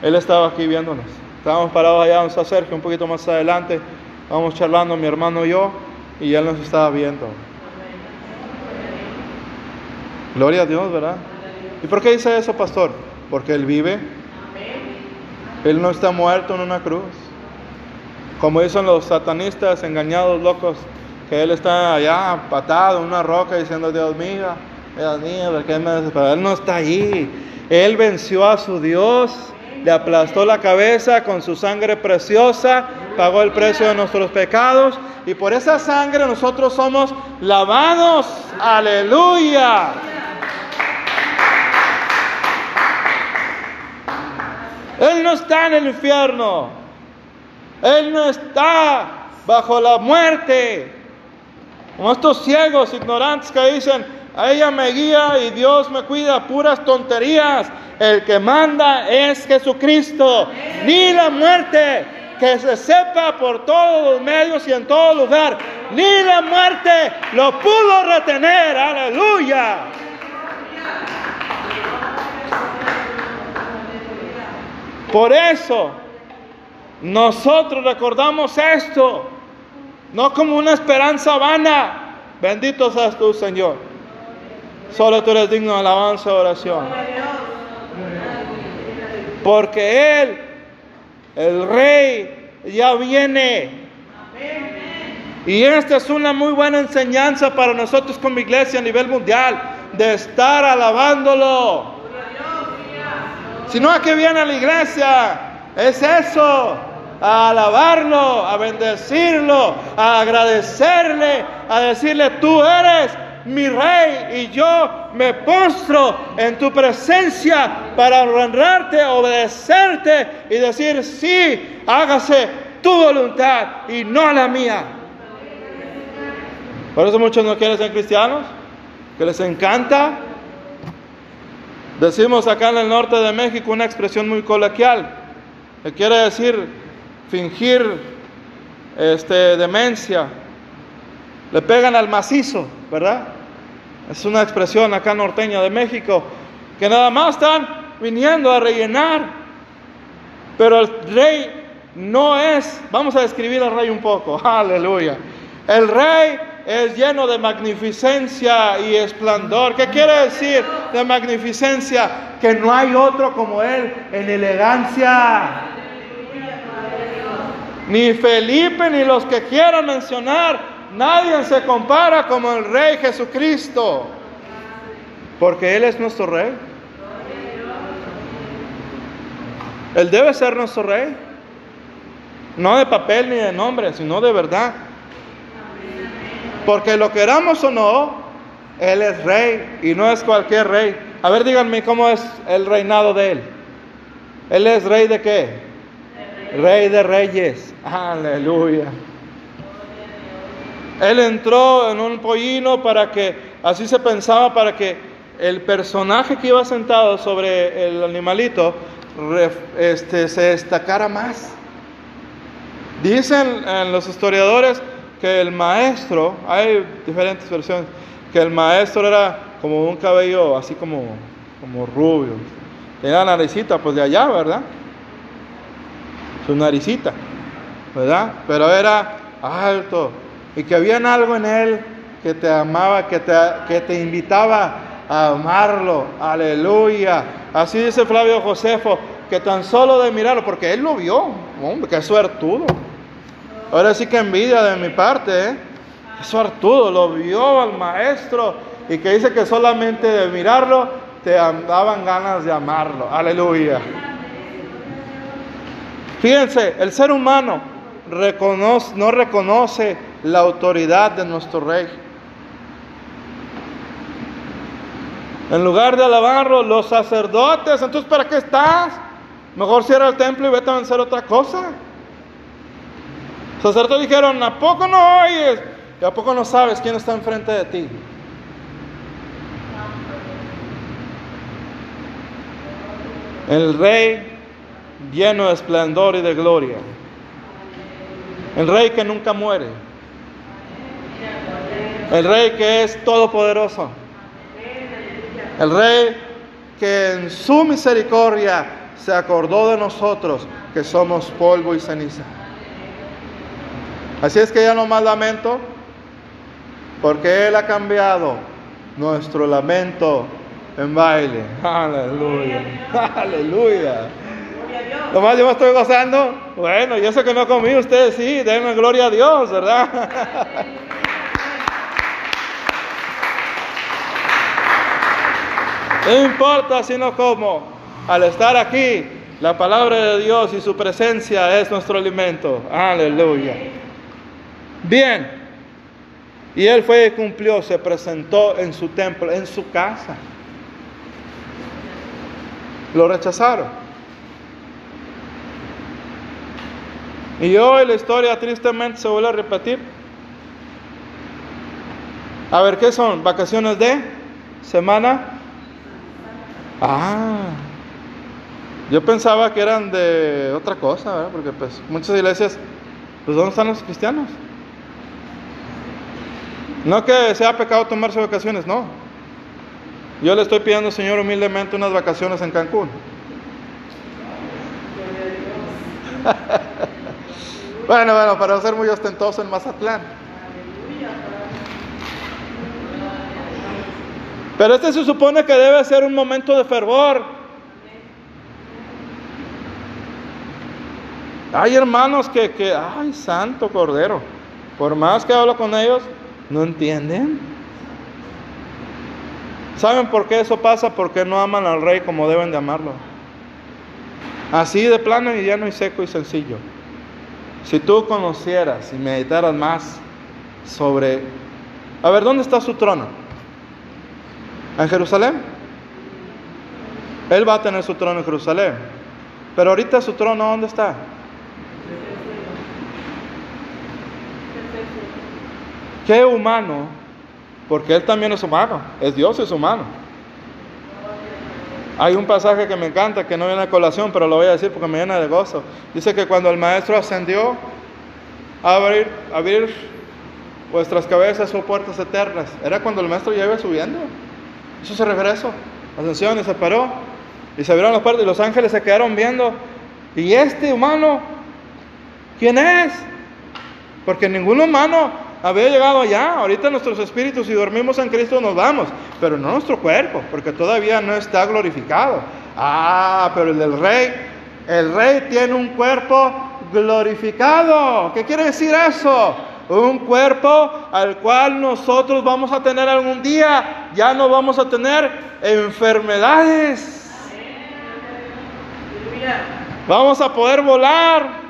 él 0.00 0.14
estaba 0.14 0.48
aquí 0.48 0.66
viéndonos. 0.66 1.04
Estábamos 1.38 1.72
parados 1.72 2.04
allá 2.04 2.22
en 2.22 2.30
San 2.30 2.46
Sergio, 2.46 2.76
un 2.76 2.80
poquito 2.80 3.06
más 3.06 3.26
adelante, 3.26 3.80
estábamos 4.22 4.54
charlando 4.54 4.96
mi 4.96 5.06
hermano 5.06 5.44
y 5.44 5.50
yo, 5.50 5.72
y 6.20 6.32
él 6.32 6.44
nos 6.44 6.58
estaba 6.60 6.88
viendo. 6.90 7.26
Gloria 10.36 10.62
a 10.62 10.66
Dios, 10.66 10.92
¿verdad? 10.92 11.16
¿Y 11.82 11.88
por 11.88 12.00
qué 12.00 12.12
dice 12.12 12.38
eso, 12.38 12.54
pastor? 12.54 13.07
Porque 13.30 13.54
Él 13.54 13.66
vive. 13.66 13.98
Él 15.64 15.82
no 15.82 15.90
está 15.90 16.10
muerto 16.10 16.54
en 16.54 16.60
una 16.60 16.80
cruz. 16.80 17.02
Como 18.40 18.60
dicen 18.60 18.86
los 18.86 19.04
satanistas 19.04 19.82
engañados, 19.82 20.40
locos, 20.40 20.76
que 21.28 21.42
Él 21.42 21.50
está 21.50 21.94
allá 21.94 22.42
patado 22.48 23.00
en 23.00 23.06
una 23.06 23.22
roca 23.22 23.56
diciendo, 23.56 23.90
Dios 23.92 24.16
mío, 24.16 24.46
Dios 24.96 25.20
mío, 25.20 25.52
¿por 25.52 25.64
qué 25.64 25.78
me 25.78 26.10
Pero 26.10 26.32
Él 26.32 26.42
no 26.42 26.52
está 26.52 26.76
allí. 26.76 27.28
Él 27.68 27.96
venció 27.96 28.48
a 28.48 28.56
su 28.56 28.80
Dios, 28.80 29.32
le 29.84 29.90
aplastó 29.90 30.44
la 30.44 30.58
cabeza 30.58 31.24
con 31.24 31.42
su 31.42 31.54
sangre 31.54 31.96
preciosa, 31.96 32.86
pagó 33.16 33.42
el 33.42 33.52
precio 33.52 33.88
de 33.88 33.94
nuestros 33.94 34.30
pecados 34.30 34.98
y 35.26 35.34
por 35.34 35.52
esa 35.52 35.78
sangre 35.78 36.26
nosotros 36.26 36.72
somos 36.72 37.14
lavados. 37.40 38.26
Aleluya. 38.58 39.92
Él 45.00 45.22
no 45.22 45.32
está 45.32 45.66
en 45.68 45.74
el 45.74 45.86
infierno. 45.88 46.68
Él 47.82 48.12
no 48.12 48.24
está 48.24 49.08
bajo 49.46 49.80
la 49.80 49.98
muerte. 49.98 50.92
Como 51.96 52.12
estos 52.12 52.44
ciegos 52.44 52.92
ignorantes 52.94 53.50
que 53.50 53.72
dicen, 53.72 54.06
a 54.36 54.52
ella 54.52 54.70
me 54.70 54.88
guía 54.92 55.38
y 55.40 55.50
Dios 55.50 55.90
me 55.90 56.02
cuida, 56.02 56.46
puras 56.46 56.84
tonterías. 56.84 57.68
El 57.98 58.24
que 58.24 58.38
manda 58.38 59.08
es 59.08 59.46
Jesucristo. 59.46 60.48
Ni 60.84 61.12
la 61.12 61.30
muerte, 61.30 62.06
que 62.38 62.58
se 62.58 62.76
sepa 62.76 63.36
por 63.36 63.64
todos 63.66 64.12
los 64.12 64.20
medios 64.20 64.66
y 64.68 64.72
en 64.72 64.86
todo 64.86 65.14
lugar. 65.14 65.58
Ni 65.92 66.22
la 66.22 66.42
muerte 66.42 67.12
lo 67.32 67.58
pudo 67.58 68.04
retener. 68.04 68.76
Aleluya. 68.76 69.78
Por 75.12 75.32
eso 75.32 75.90
nosotros 77.00 77.84
recordamos 77.84 78.58
esto, 78.58 79.28
no 80.12 80.32
como 80.34 80.56
una 80.56 80.72
esperanza 80.72 81.36
vana. 81.38 82.16
Bendito 82.40 82.90
seas 82.90 83.16
tú, 83.18 83.32
Señor. 83.32 83.76
Solo 84.94 85.22
tú 85.22 85.30
eres 85.30 85.50
digno 85.50 85.74
de 85.74 85.80
alabanza 85.80 86.30
y 86.30 86.32
oración. 86.32 86.88
Porque 89.44 90.22
Él, 90.22 90.38
el 91.36 91.68
Rey, 91.68 92.50
ya 92.66 92.94
viene. 92.94 93.88
Y 95.46 95.62
esta 95.62 95.96
es 95.96 96.10
una 96.10 96.32
muy 96.32 96.52
buena 96.52 96.80
enseñanza 96.80 97.54
para 97.54 97.72
nosotros 97.72 98.18
como 98.18 98.38
iglesia 98.38 98.80
a 98.80 98.82
nivel 98.82 99.08
mundial, 99.08 99.58
de 99.94 100.14
estar 100.14 100.64
alabándolo 100.64 101.97
si 103.70 103.80
no, 103.80 103.90
¿a 103.90 104.00
qué 104.00 104.14
viene 104.14 104.40
a 104.40 104.44
la 104.44 104.54
iglesia? 104.54 105.40
Es 105.76 106.02
eso, 106.02 106.76
a 107.20 107.50
alabarlo, 107.50 108.46
a 108.46 108.56
bendecirlo, 108.56 109.74
a 109.96 110.20
agradecerle, 110.20 111.44
a 111.68 111.80
decirle, 111.80 112.30
tú 112.40 112.62
eres 112.62 113.12
mi 113.44 113.68
rey 113.68 114.42
y 114.42 114.48
yo 114.54 115.10
me 115.14 115.34
postro 115.34 116.16
en 116.36 116.58
tu 116.58 116.72
presencia 116.72 117.70
para 117.96 118.22
honrarte, 118.22 119.04
obedecerte 119.04 120.26
y 120.50 120.56
decir, 120.56 121.02
sí, 121.02 121.82
hágase 121.86 122.48
tu 122.82 122.90
voluntad 122.90 123.88
y 123.88 124.04
no 124.04 124.32
la 124.32 124.48
mía. 124.48 124.84
Por 126.94 127.06
eso 127.06 127.18
muchos 127.18 127.44
no 127.44 127.56
quieren 127.56 127.78
ser 127.78 127.92
cristianos, 127.92 128.42
que 129.16 129.24
les 129.24 129.38
encanta 129.40 130.18
Decimos 132.00 132.46
acá 132.46 132.70
en 132.70 132.78
el 132.78 132.88
norte 132.88 133.16
de 133.16 133.32
México 133.32 133.72
una 133.72 133.84
expresión 133.84 134.28
muy 134.28 134.42
coloquial, 134.42 135.10
que 135.82 135.92
quiere 135.92 136.16
decir 136.18 136.68
fingir 137.28 138.00
este, 138.96 139.56
demencia. 139.56 140.28
Le 141.50 141.60
pegan 141.60 141.96
al 141.96 142.08
macizo, 142.08 142.68
¿verdad? 142.90 143.28
Es 144.10 144.24
una 144.24 144.42
expresión 144.42 144.94
acá 144.94 145.12
norteña 145.12 145.60
de 145.60 145.70
México, 145.70 146.22
que 146.78 146.88
nada 146.88 147.10
más 147.10 147.34
están 147.34 147.66
viniendo 148.00 148.52
a 148.52 148.60
rellenar. 148.60 149.30
Pero 150.56 150.80
el 150.80 150.88
rey 151.12 151.50
no 151.96 152.38
es, 152.38 152.80
vamos 152.92 153.16
a 153.16 153.22
describir 153.22 153.60
al 153.60 153.74
rey 153.74 153.90
un 153.90 154.00
poco, 154.00 154.40
aleluya. 154.44 155.18
El 155.66 155.88
rey 155.88 156.38
es 156.68 156.94
lleno 156.98 157.26
de 157.26 157.38
magnificencia 157.38 158.78
y 158.78 158.94
esplendor. 158.94 159.74
¿Qué 159.74 159.86
quiere 159.86 160.24
decir 160.24 160.62
de 160.92 161.02
magnificencia? 161.02 162.10
Que 162.42 162.52
no 162.56 162.70
hay 162.70 162.94
otro 162.94 163.32
como 163.32 163.62
Él 163.62 163.90
en 164.12 164.28
elegancia. 164.28 165.62
Ni 167.88 168.12
Felipe 168.12 168.90
ni 168.90 169.02
los 169.02 169.24
que 169.24 169.44
quieran 169.44 169.86
mencionar, 169.86 170.60
nadie 170.94 171.42
se 171.44 171.62
compara 171.62 172.26
como 172.26 172.52
el 172.52 172.66
Rey 172.66 172.98
Jesucristo. 172.98 174.06
Porque 175.40 175.74
Él 175.74 175.84
es 175.84 175.98
nuestro 175.98 176.26
Rey. 176.26 176.52
Él 179.94 180.10
debe 180.10 180.34
ser 180.34 180.54
nuestro 180.54 180.82
Rey. 180.82 181.16
No 182.58 182.76
de 182.76 182.84
papel 182.84 183.30
ni 183.30 183.36
de 183.36 183.54
nombre, 183.54 183.94
sino 183.94 184.20
de 184.20 184.32
verdad. 184.32 184.74
Porque 186.68 186.98
lo 186.98 187.10
queramos 187.10 187.64
o 187.64 187.70
no, 187.70 188.12
Él 188.78 189.00
es 189.00 189.24
rey 189.24 189.78
y 189.82 189.94
no 189.94 190.12
es 190.12 190.22
cualquier 190.22 190.68
rey. 190.68 190.94
A 191.22 191.30
ver, 191.30 191.42
díganme 191.42 191.82
cómo 191.82 192.10
es 192.10 192.22
el 192.46 192.66
reinado 192.66 193.14
de 193.14 193.32
Él. 193.32 193.42
Él 194.50 194.66
es 194.66 194.84
rey 194.84 195.08
de 195.08 195.18
qué? 195.22 195.48
Rey 196.58 196.90
de 196.90 197.02
reyes. 197.02 197.72
Aleluya. 197.82 198.84
Él 201.00 201.20
entró 201.20 201.90
en 201.90 202.00
un 202.00 202.18
pollino 202.18 202.82
para 202.82 203.12
que, 203.12 203.34
así 203.62 203.88
se 203.88 203.98
pensaba, 203.98 204.52
para 204.52 204.76
que 204.76 204.94
el 205.38 205.62
personaje 205.62 206.36
que 206.36 206.48
iba 206.48 206.66
sentado 206.66 207.16
sobre 207.16 207.88
el 207.88 208.04
animalito 208.04 208.74
este, 209.78 210.28
se 210.28 210.42
destacara 210.42 211.08
más. 211.08 211.50
Dicen 213.02 213.66
en 213.66 213.90
los 213.90 214.06
historiadores 214.06 214.82
que 215.20 215.40
el 215.40 215.52
maestro, 215.52 216.34
hay 216.46 216.86
diferentes 217.06 217.48
versiones, 217.50 217.86
que 218.32 218.40
el 218.40 218.50
maestro 218.50 219.06
era 219.06 219.38
como 219.60 219.88
un 219.88 219.96
cabello 219.96 220.56
así 220.56 220.74
como, 220.74 221.04
como 221.60 221.86
rubio. 221.86 222.34
Tenía 223.00 223.24
la 223.24 223.36
naricita, 223.36 223.78
pues 223.78 223.94
de 223.94 224.02
allá, 224.02 224.26
¿verdad? 224.26 224.60
Su 226.46 226.54
naricita, 226.54 227.12
¿verdad? 227.94 228.32
Pero 228.46 228.70
era 228.70 229.16
alto 229.42 230.10
y 230.56 230.64
que 230.64 230.74
había 230.74 230.96
algo 230.96 231.36
en 231.36 231.44
él 231.44 231.80
que 232.22 232.34
te 232.34 232.50
amaba, 232.50 233.06
que 233.06 233.20
te, 233.20 233.32
que 233.68 233.80
te 233.80 234.00
invitaba 234.00 234.74
a 235.08 235.28
amarlo. 235.28 236.04
Aleluya. 236.20 237.24
Así 237.52 237.78
dice 237.78 238.04
Flavio 238.04 238.40
Josefo, 238.40 238.98
que 239.30 239.40
tan 239.40 239.62
solo 239.62 240.00
de 240.00 240.10
mirarlo, 240.10 240.44
porque 240.44 240.72
él 240.72 240.80
lo 240.80 240.96
vio, 240.96 241.30
hombre, 241.62 241.88
qué 241.88 242.02
suertudo. 242.02 242.66
Ahora 243.70 243.94
sí 243.94 244.06
que 244.06 244.18
envidia 244.18 244.62
de 244.62 244.76
mi 244.76 244.94
parte, 244.94 245.50
¿eh? 245.50 245.56
Eso 246.20 246.40
Arturo 246.40 246.90
lo 246.90 247.12
vio 247.12 247.60
al 247.60 247.76
maestro 247.76 248.54
y 248.88 248.98
que 248.98 249.14
dice 249.14 249.32
que 249.32 249.46
solamente 249.46 250.06
de 250.06 250.28
mirarlo 250.28 250.88
te 251.22 251.32
daban 251.32 252.04
ganas 252.04 252.44
de 252.44 252.52
amarlo. 252.52 253.08
Aleluya. 253.10 253.80
Fíjense, 256.20 256.74
el 256.78 256.90
ser 256.90 257.12
humano 257.12 257.60
reconoce, 258.10 258.96
no 258.96 259.10
reconoce 259.10 259.96
la 260.24 260.40
autoridad 260.40 261.12
de 261.12 261.24
nuestro 261.24 261.60
rey. 261.60 261.86
En 265.50 265.64
lugar 265.64 265.96
de 265.96 266.04
alabarlo, 266.04 266.62
los 266.62 266.88
sacerdotes, 266.88 267.80
entonces 267.80 268.08
¿para 268.10 268.28
qué 268.28 268.38
estás? 268.38 268.92
Mejor 269.54 269.84
cierra 269.84 270.08
el 270.08 270.16
templo 270.16 270.48
y 270.48 270.50
vete 270.50 270.70
a 270.70 270.74
vencer 270.74 270.98
otra 270.98 271.22
cosa. 271.22 271.70
Los 273.62 273.74
sacerdotes 273.74 274.08
dijeron, 274.08 274.40
¿a 274.42 274.58
poco 274.58 274.86
no 274.86 275.22
oyes? 275.22 275.60
¿Y 276.00 276.04
a 276.04 276.12
poco 276.12 276.32
no 276.32 276.44
sabes 276.44 276.80
quién 276.80 276.94
está 276.94 277.12
enfrente 277.12 277.50
de 277.50 277.64
ti? 277.64 277.88
El 283.48 283.76
rey 283.78 284.38
lleno 285.12 285.48
de 285.48 285.54
esplendor 285.54 286.14
y 286.14 286.22
de 286.22 286.34
gloria. 286.34 286.76
El 288.56 288.68
rey 288.68 288.90
que 288.90 289.02
nunca 289.02 289.32
muere. 289.32 289.66
El 292.12 292.24
rey 292.24 292.52
que 292.52 292.84
es 292.84 293.02
todopoderoso. 293.04 293.90
El 295.58 295.70
rey 295.70 296.16
que 296.78 297.12
en 297.12 297.30
su 297.30 297.64
misericordia 297.64 298.66
se 298.96 299.12
acordó 299.12 299.70
de 299.70 299.78
nosotros 299.78 300.46
que 300.72 300.84
somos 300.84 301.26
polvo 301.32 301.74
y 301.74 301.80
ceniza. 301.80 302.22
Así 304.20 304.40
es 304.40 304.50
que 304.50 304.62
ya 304.62 304.74
no 304.74 304.86
más 304.86 305.02
lamento, 305.02 305.60
porque 307.00 307.48
Él 307.48 307.56
ha 307.56 307.66
cambiado 307.66 308.34
nuestro 308.96 309.46
lamento 309.46 310.26
en 310.76 310.94
baile. 310.94 311.44
Aleluya. 311.62 312.62
Aleluya. 313.16 314.08
Nomás 315.12 315.38
yo 315.38 315.46
me 315.46 315.52
estoy 315.52 315.72
gozando. 315.72 316.34
Bueno, 316.56 316.98
yo 316.98 317.12
sé 317.12 317.22
que 317.22 317.32
no 317.32 317.46
comí, 317.46 317.76
ustedes 317.76 318.16
sí, 318.16 318.42
denme 318.42 318.74
gloria 318.74 319.06
a 319.06 319.10
Dios, 319.10 319.50
¿verdad? 319.50 320.10
No 326.06 326.24
importa 326.24 326.82
sino 326.82 327.14
como, 327.14 327.68
al 328.08 328.22
estar 328.22 328.56
aquí, 328.56 329.04
la 329.42 329.58
palabra 329.58 329.96
de 329.96 330.24
Dios 330.24 330.54
y 330.54 330.60
su 330.62 330.74
presencia 330.74 331.60
es 331.60 331.70
nuestro 331.70 331.98
alimento. 331.98 332.62
Aleluya. 332.72 333.77
Bien. 334.84 335.30
Y 336.54 336.66
él 336.66 336.82
fue 336.82 337.06
y 337.06 337.10
cumplió, 337.12 337.62
se 337.62 337.78
presentó 337.78 338.58
en 338.58 338.72
su 338.72 338.88
templo, 338.88 339.30
en 339.30 339.46
su 339.46 339.70
casa. 339.70 340.16
Lo 342.94 343.06
rechazaron. 343.06 343.68
Y 347.40 347.56
hoy 347.56 347.86
la 347.86 347.94
historia 347.94 348.38
tristemente 348.38 348.98
se 348.98 349.06
vuelve 349.08 349.28
a 349.28 349.32
repetir. 349.32 349.78
A 352.50 352.62
ver, 352.62 352.78
¿qué 352.78 352.90
son? 352.90 353.22
¿Vacaciones 353.22 353.78
de 353.78 354.00
semana? 354.62 355.38
Ah, 356.80 357.50
yo 358.90 359.04
pensaba 359.04 359.52
que 359.52 359.60
eran 359.60 359.90
de 359.90 360.52
otra 360.56 360.74
cosa, 360.74 361.14
¿verdad? 361.14 361.30
Porque 361.30 361.52
pues 361.52 361.80
muchas 361.88 362.16
iglesias, 362.16 362.58
pues 363.24 363.36
¿dónde 363.36 363.50
están 363.50 363.68
los 363.68 363.82
cristianos? 363.82 364.28
No 366.84 367.04
que 367.04 367.34
sea 367.34 367.56
pecado 367.56 367.86
tomarse 367.86 368.20
vacaciones, 368.20 368.66
no. 368.66 368.84
Yo 370.22 370.34
le 370.34 370.42
estoy 370.42 370.60
pidiendo, 370.60 370.90
Señor, 370.90 371.18
humildemente 371.18 371.76
unas 371.76 371.92
vacaciones 371.92 372.40
en 372.40 372.50
Cancún. 372.50 372.88
bueno, 377.86 378.14
bueno, 378.14 378.38
para 378.38 378.60
ser 378.60 378.74
muy 378.74 378.88
ostentoso 378.88 379.42
en 379.42 379.50
Mazatlán. 379.50 380.00
Pero 384.56 384.74
este 384.74 384.92
se 384.92 385.04
supone 385.04 385.44
que 385.44 385.52
debe 385.52 385.84
ser 385.84 386.02
un 386.02 386.14
momento 386.14 386.56
de 386.56 386.64
fervor. 386.64 387.22
Hay 391.52 391.76
hermanos 391.76 392.28
que, 392.28 392.50
que, 392.50 392.74
ay, 392.74 393.12
santo 393.12 393.68
cordero, 393.68 394.20
por 394.76 394.96
más 394.96 395.24
que 395.24 395.32
hablo 395.32 395.56
con 395.56 395.74
ellos, 395.74 396.02
no 396.50 396.62
entienden. 396.62 397.40
¿Saben 399.76 400.08
por 400.08 400.26
qué 400.26 400.40
eso 400.40 400.56
pasa? 400.56 400.94
Porque 400.94 401.24
no 401.24 401.40
aman 401.40 401.66
al 401.66 401.82
rey 401.82 402.00
como 402.00 402.28
deben 402.28 402.50
de 402.50 402.56
amarlo. 402.56 402.92
Así 404.50 404.82
de 404.82 404.98
plano 404.98 405.34
y 405.34 405.44
llano 405.44 405.68
y 405.68 405.72
seco 405.72 406.02
y 406.02 406.06
sencillo. 406.06 406.56
Si 407.64 407.78
tú 407.78 408.06
conocieras 408.06 408.92
y 408.92 408.96
meditaras 408.96 409.54
más 409.54 409.98
sobre, 410.64 411.22
a 412.02 412.10
ver, 412.10 412.24
¿dónde 412.24 412.42
está 412.42 412.60
su 412.60 412.74
trono? 412.74 413.06
en 414.78 414.88
Jerusalén. 414.88 415.42
Él 417.30 417.46
va 417.46 417.54
a 417.54 417.62
tener 417.62 417.82
su 417.82 417.94
trono 417.94 418.20
en 418.20 418.24
Jerusalén. 418.24 418.74
Pero 419.56 419.70
ahorita 419.70 420.00
su 420.00 420.12
trono, 420.12 420.44
¿dónde 420.44 420.68
está? 420.68 420.94
Qué 426.08 426.24
humano, 426.24 426.86
porque 427.68 427.94
Él 427.94 428.02
también 428.02 428.32
es 428.32 428.42
humano, 428.42 428.80
es 428.98 429.14
Dios, 429.14 429.38
es 429.40 429.50
humano. 429.50 429.82
Hay 431.98 432.14
un 432.14 432.24
pasaje 432.24 432.66
que 432.66 432.76
me 432.76 432.86
encanta, 432.86 433.26
que 433.26 433.36
no 433.36 433.46
viene 433.46 433.60
a 433.60 433.68
colación, 433.68 434.10
pero 434.10 434.26
lo 434.26 434.36
voy 434.36 434.46
a 434.46 434.52
decir 434.52 434.70
porque 434.70 434.88
me 434.88 434.96
llena 434.96 435.20
de 435.20 435.28
gozo. 435.28 435.62
Dice 435.92 436.14
que 436.14 436.26
cuando 436.26 436.48
el 436.48 436.56
maestro 436.56 436.96
ascendió, 436.96 437.58
abrir, 438.62 439.06
abrir 439.34 439.74
vuestras 440.72 441.06
cabezas 441.06 441.54
o 441.54 441.60
puertas 441.60 441.98
eternas. 441.98 442.50
Era 442.64 442.80
cuando 442.80 443.02
el 443.02 443.08
maestro 443.10 443.34
ya 443.34 443.44
iba 443.44 443.58
subiendo. 443.58 443.98
Eso 444.82 444.94
se 444.94 445.04
refiere 445.04 445.28
a. 445.28 446.00
Ascensión 446.00 446.38
y 446.38 446.44
se 446.44 446.54
paró. 446.54 446.88
Y 447.58 447.64
se 447.64 447.72
abrieron 447.72 447.92
las 447.92 448.00
puertas 448.00 448.22
y 448.22 448.26
los 448.26 448.40
ángeles 448.40 448.72
se 448.72 448.80
quedaron 448.80 449.14
viendo. 449.14 449.52
¿Y 450.16 450.32
este 450.32 450.72
humano? 450.72 451.20
¿Quién 452.38 452.56
es? 452.56 452.94
Porque 454.06 454.26
ningún 454.26 454.58
humano 454.58 455.27
había 455.42 455.68
llegado 455.68 456.02
allá. 456.02 456.34
Ahorita 456.34 456.70
nuestros 456.70 456.98
espíritus, 456.98 457.46
si 457.46 457.52
dormimos 457.52 457.98
en 457.98 458.08
Cristo, 458.08 458.40
nos 458.40 458.54
vamos. 458.54 458.88
Pero 459.20 459.36
no 459.36 459.52
nuestro 459.52 459.78
cuerpo, 459.78 460.22
porque 460.30 460.52
todavía 460.52 461.00
no 461.00 461.14
está 461.14 461.46
glorificado. 461.46 462.20
Ah, 462.56 463.30
pero 463.34 463.50
el 463.50 463.58
del 463.58 463.78
rey, 463.78 464.14
el 464.66 464.94
rey 464.94 465.26
tiene 465.30 465.54
un 465.54 465.68
cuerpo 465.68 466.32
glorificado. 466.72 468.12
¿Qué 468.12 468.24
quiere 468.24 468.44
decir 468.44 468.74
eso? 468.74 469.36
un 469.68 469.98
cuerpo 469.98 470.88
al 470.92 471.18
cual 471.18 471.60
nosotros 471.60 472.24
vamos 472.24 472.50
a 472.52 472.62
tener 472.62 472.88
algún 472.88 473.22
día, 473.22 473.90
ya 473.94 474.14
no 474.14 474.28
vamos 474.28 474.58
a 474.58 474.68
tener 474.68 475.10
enfermedades. 475.42 477.12
Vamos 479.86 480.20
a 480.20 480.32
poder 480.32 480.62
volar. 480.62 481.48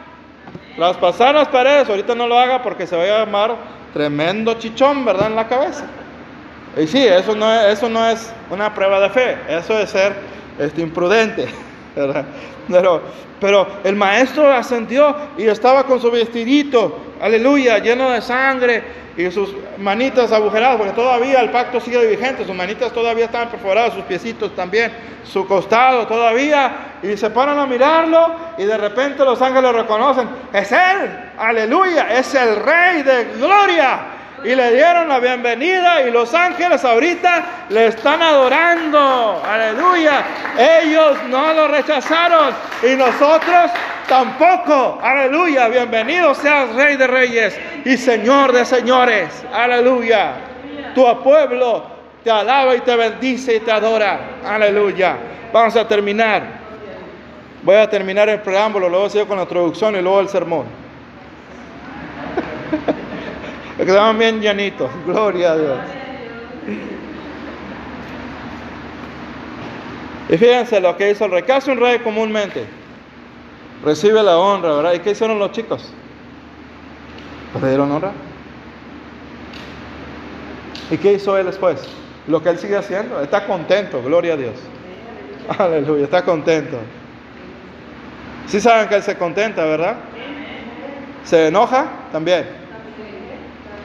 Las 0.77 0.97
pasadas 0.97 1.49
paredes, 1.49 1.89
ahorita 1.89 2.15
no 2.15 2.27
lo 2.27 2.39
haga 2.39 2.63
porque 2.63 2.87
se 2.87 2.97
va 2.97 3.03
a 3.03 3.25
llamar 3.25 3.57
tremendo 3.93 4.55
chichón, 4.55 5.05
¿verdad? 5.05 5.29
En 5.29 5.37
la 5.37 5.49
cabeza. 5.49 5.85
Y 6.77 6.87
sí, 6.87 7.05
eso 7.05 7.35
no 7.35 7.53
es, 7.53 7.79
eso 7.79 7.89
no 7.89 8.07
es 8.09 8.33
una 8.51 8.73
prueba 8.75 9.01
de 9.01 9.11
fe, 9.11 9.37
eso 9.49 9.79
es 9.79 9.91
ser 9.91 10.15
este, 10.59 10.83
imprudente. 10.83 11.49
Pero, 12.69 13.01
pero 13.41 13.67
el 13.83 13.97
maestro 13.97 14.53
ascendió 14.53 15.17
y 15.39 15.45
estaba 15.45 15.85
con 15.85 16.03
su 16.03 16.11
vestidito, 16.11 16.99
aleluya, 17.21 17.79
lleno 17.79 18.11
de 18.11 18.21
sangre 18.21 18.83
y 19.17 19.31
sus 19.31 19.55
manitas 19.79 20.31
agujeradas, 20.33 20.77
porque 20.77 20.93
todavía 20.93 21.41
el 21.41 21.51
pacto 21.51 21.81
sigue 21.81 22.07
vigente, 22.07 22.45
sus 22.45 22.55
manitas 22.55 22.93
todavía 22.93 23.25
están 23.25 23.49
perforadas, 23.49 23.95
sus 23.95 24.05
piecitos 24.05 24.55
también, 24.55 24.93
su 25.25 25.47
costado 25.47 26.07
todavía, 26.07 26.99
y 27.03 27.17
se 27.17 27.31
ponen 27.31 27.59
a 27.59 27.67
mirarlo 27.67 28.35
y 28.59 28.65
de 28.65 28.77
repente 28.77 29.25
los 29.25 29.41
ángeles 29.41 29.73
reconocen, 29.73 30.29
es 30.53 30.71
Él, 30.73 31.11
aleluya, 31.37 32.17
es 32.19 32.35
el 32.35 32.57
Rey 32.57 33.03
de 33.03 33.25
Gloria 33.39 34.18
y 34.45 34.55
le 34.55 34.73
dieron 34.73 35.09
la 35.09 35.19
bienvenida 35.19 36.03
y 36.03 36.11
los 36.11 36.33
ángeles 36.33 36.85
ahorita 36.85 37.67
le 37.71 37.87
están 37.87 38.23
adorando. 38.23 39.43
Aleluya. 39.45 40.25
Ellos 40.83 41.19
no 41.29 41.53
lo 41.53 41.69
rechazaron 41.69 42.55
y 42.83 42.95
nosotros 42.95 43.71
tampoco. 44.09 45.01
Aleluya. 45.03 45.69
Bienvenido 45.69 46.35
seas 46.35 46.73
Rey 46.75 46.97
de 46.97 47.07
Reyes 47.07 47.59
y 47.85 47.97
Señor 47.97 48.53
de 48.53 48.65
Señores. 48.65 49.45
Aleluya. 49.53 50.35
Tu 50.95 51.23
pueblo 51.23 51.87
te 52.23 52.31
alaba 52.31 52.77
y 52.77 52.81
te 52.81 52.95
bendice 52.95 53.57
y 53.57 53.61
te 53.61 53.73
adora. 53.73 54.21
Aleluya. 54.47 55.17
Vamos 55.53 55.75
a 55.77 55.87
terminar. 55.87 56.59
Voy 57.63 57.75
a 57.75 57.91
terminar 57.91 58.29
el 58.29 58.41
preámbulo, 58.41 58.89
luego 58.89 59.11
sigo 59.11 59.27
con 59.27 59.37
la 59.37 59.43
introducción 59.43 59.97
y 59.97 60.01
luego 60.01 60.21
el 60.21 60.29
sermón. 60.29 60.67
quedaban 63.85 64.19
bien 64.19 64.41
llanitos. 64.41 64.91
Gloria 65.07 65.53
a 65.53 65.57
Dios. 65.57 65.79
Y 70.29 70.37
fíjense 70.37 70.81
lo 70.81 70.97
que 70.97 71.11
hizo 71.11 71.25
el 71.25 71.31
rey. 71.31 71.43
¿Qué 71.43 71.71
un 71.71 71.79
rey 71.79 71.99
comúnmente? 72.01 72.67
Recibe 73.85 74.23
la 74.23 74.39
honra, 74.39 74.75
¿verdad? 74.75 74.93
¿Y 74.95 74.99
qué 74.99 75.13
hicieron 75.13 75.39
los 75.39 75.53
chicos? 75.53 75.93
Pues 77.53 77.65
le 77.65 77.71
dieron 77.71 77.91
honra. 77.91 78.13
¿Y 80.91 80.97
qué 80.97 81.15
hizo 81.15 81.37
él 81.39 81.47
después? 81.47 81.83
Lo 82.27 82.43
que 82.43 82.51
él 82.51 82.59
sigue 82.59 82.77
haciendo. 82.77 83.23
Está 83.23 83.47
contento, 83.47 84.03
gloria 84.03 84.35
a 84.35 84.37
Dios. 84.37 84.55
Aleluya, 85.59 86.05
está 86.05 86.25
contento. 86.25 86.79
Sí 88.47 88.61
saben 88.61 88.89
que 88.89 88.97
él 88.97 89.03
se 89.03 89.17
contenta, 89.17 89.65
¿verdad? 89.65 89.97
¿Se 91.25 91.49
enoja? 91.49 91.87
También. 92.13 92.47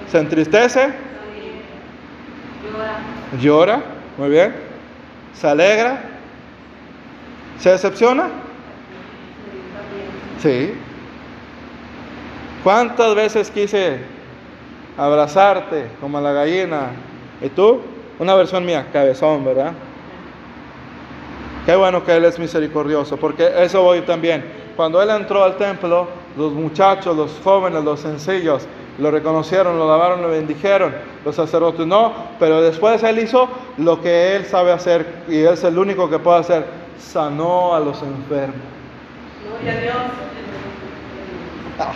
¿Se 0.10 0.20
entristece? 0.20 0.94
Llora. 2.64 3.42
Llora, 3.42 3.84
muy 4.18 4.30
bien. 4.30 4.54
¿Se 5.34 5.48
alegra? 5.48 6.02
¿Se 7.60 7.72
decepciona? 7.72 8.30
Sí. 10.42 10.74
¿Cuántas 12.64 13.16
veces 13.16 13.50
quise 13.50 13.98
abrazarte 14.98 15.88
como 16.00 16.20
la 16.22 16.32
gallina? 16.32 16.92
¿Y 17.42 17.50
tú? 17.50 17.82
Una 18.20 18.36
versión 18.36 18.66
mía, 18.66 18.88
cabezón, 18.94 19.44
¿verdad? 19.44 19.74
Qué 21.66 21.76
bueno 21.76 22.04
que 22.04 22.16
Él 22.16 22.26
es 22.26 22.38
misericordioso, 22.38 23.18
porque 23.18 23.50
eso 23.58 23.82
voy 23.82 24.02
también. 24.02 24.44
Cuando 24.76 25.02
Él 25.02 25.10
entró 25.10 25.44
al 25.44 25.58
templo, 25.58 26.08
los 26.38 26.52
muchachos, 26.52 27.16
los 27.16 27.40
jóvenes, 27.44 27.84
los 27.84 28.02
sencillos, 28.02 28.68
lo 29.00 29.10
reconocieron, 29.10 29.78
lo 29.80 29.88
lavaron, 29.88 30.22
lo 30.22 30.30
bendijeron. 30.30 30.94
Los 31.26 31.36
sacerdotes 31.36 31.86
no, 31.88 32.14
pero 32.40 32.62
después 32.62 33.02
Él 33.04 33.20
hizo 33.20 33.50
lo 33.78 34.02
que 34.02 34.36
Él 34.36 34.46
sabe 34.46 34.72
hacer 34.72 35.24
y 35.28 35.40
es 35.40 35.64
el 35.64 35.78
único 35.78 36.10
que 36.10 36.20
puede 36.20 36.40
hacer. 36.40 36.66
Sanó 37.00 37.74
a 37.76 37.80
los 37.80 38.02
enfermos. 38.02 38.56
Gloria 39.50 39.72
a 39.72 39.82
Dios. 39.82 39.96
Ah. 41.80 41.94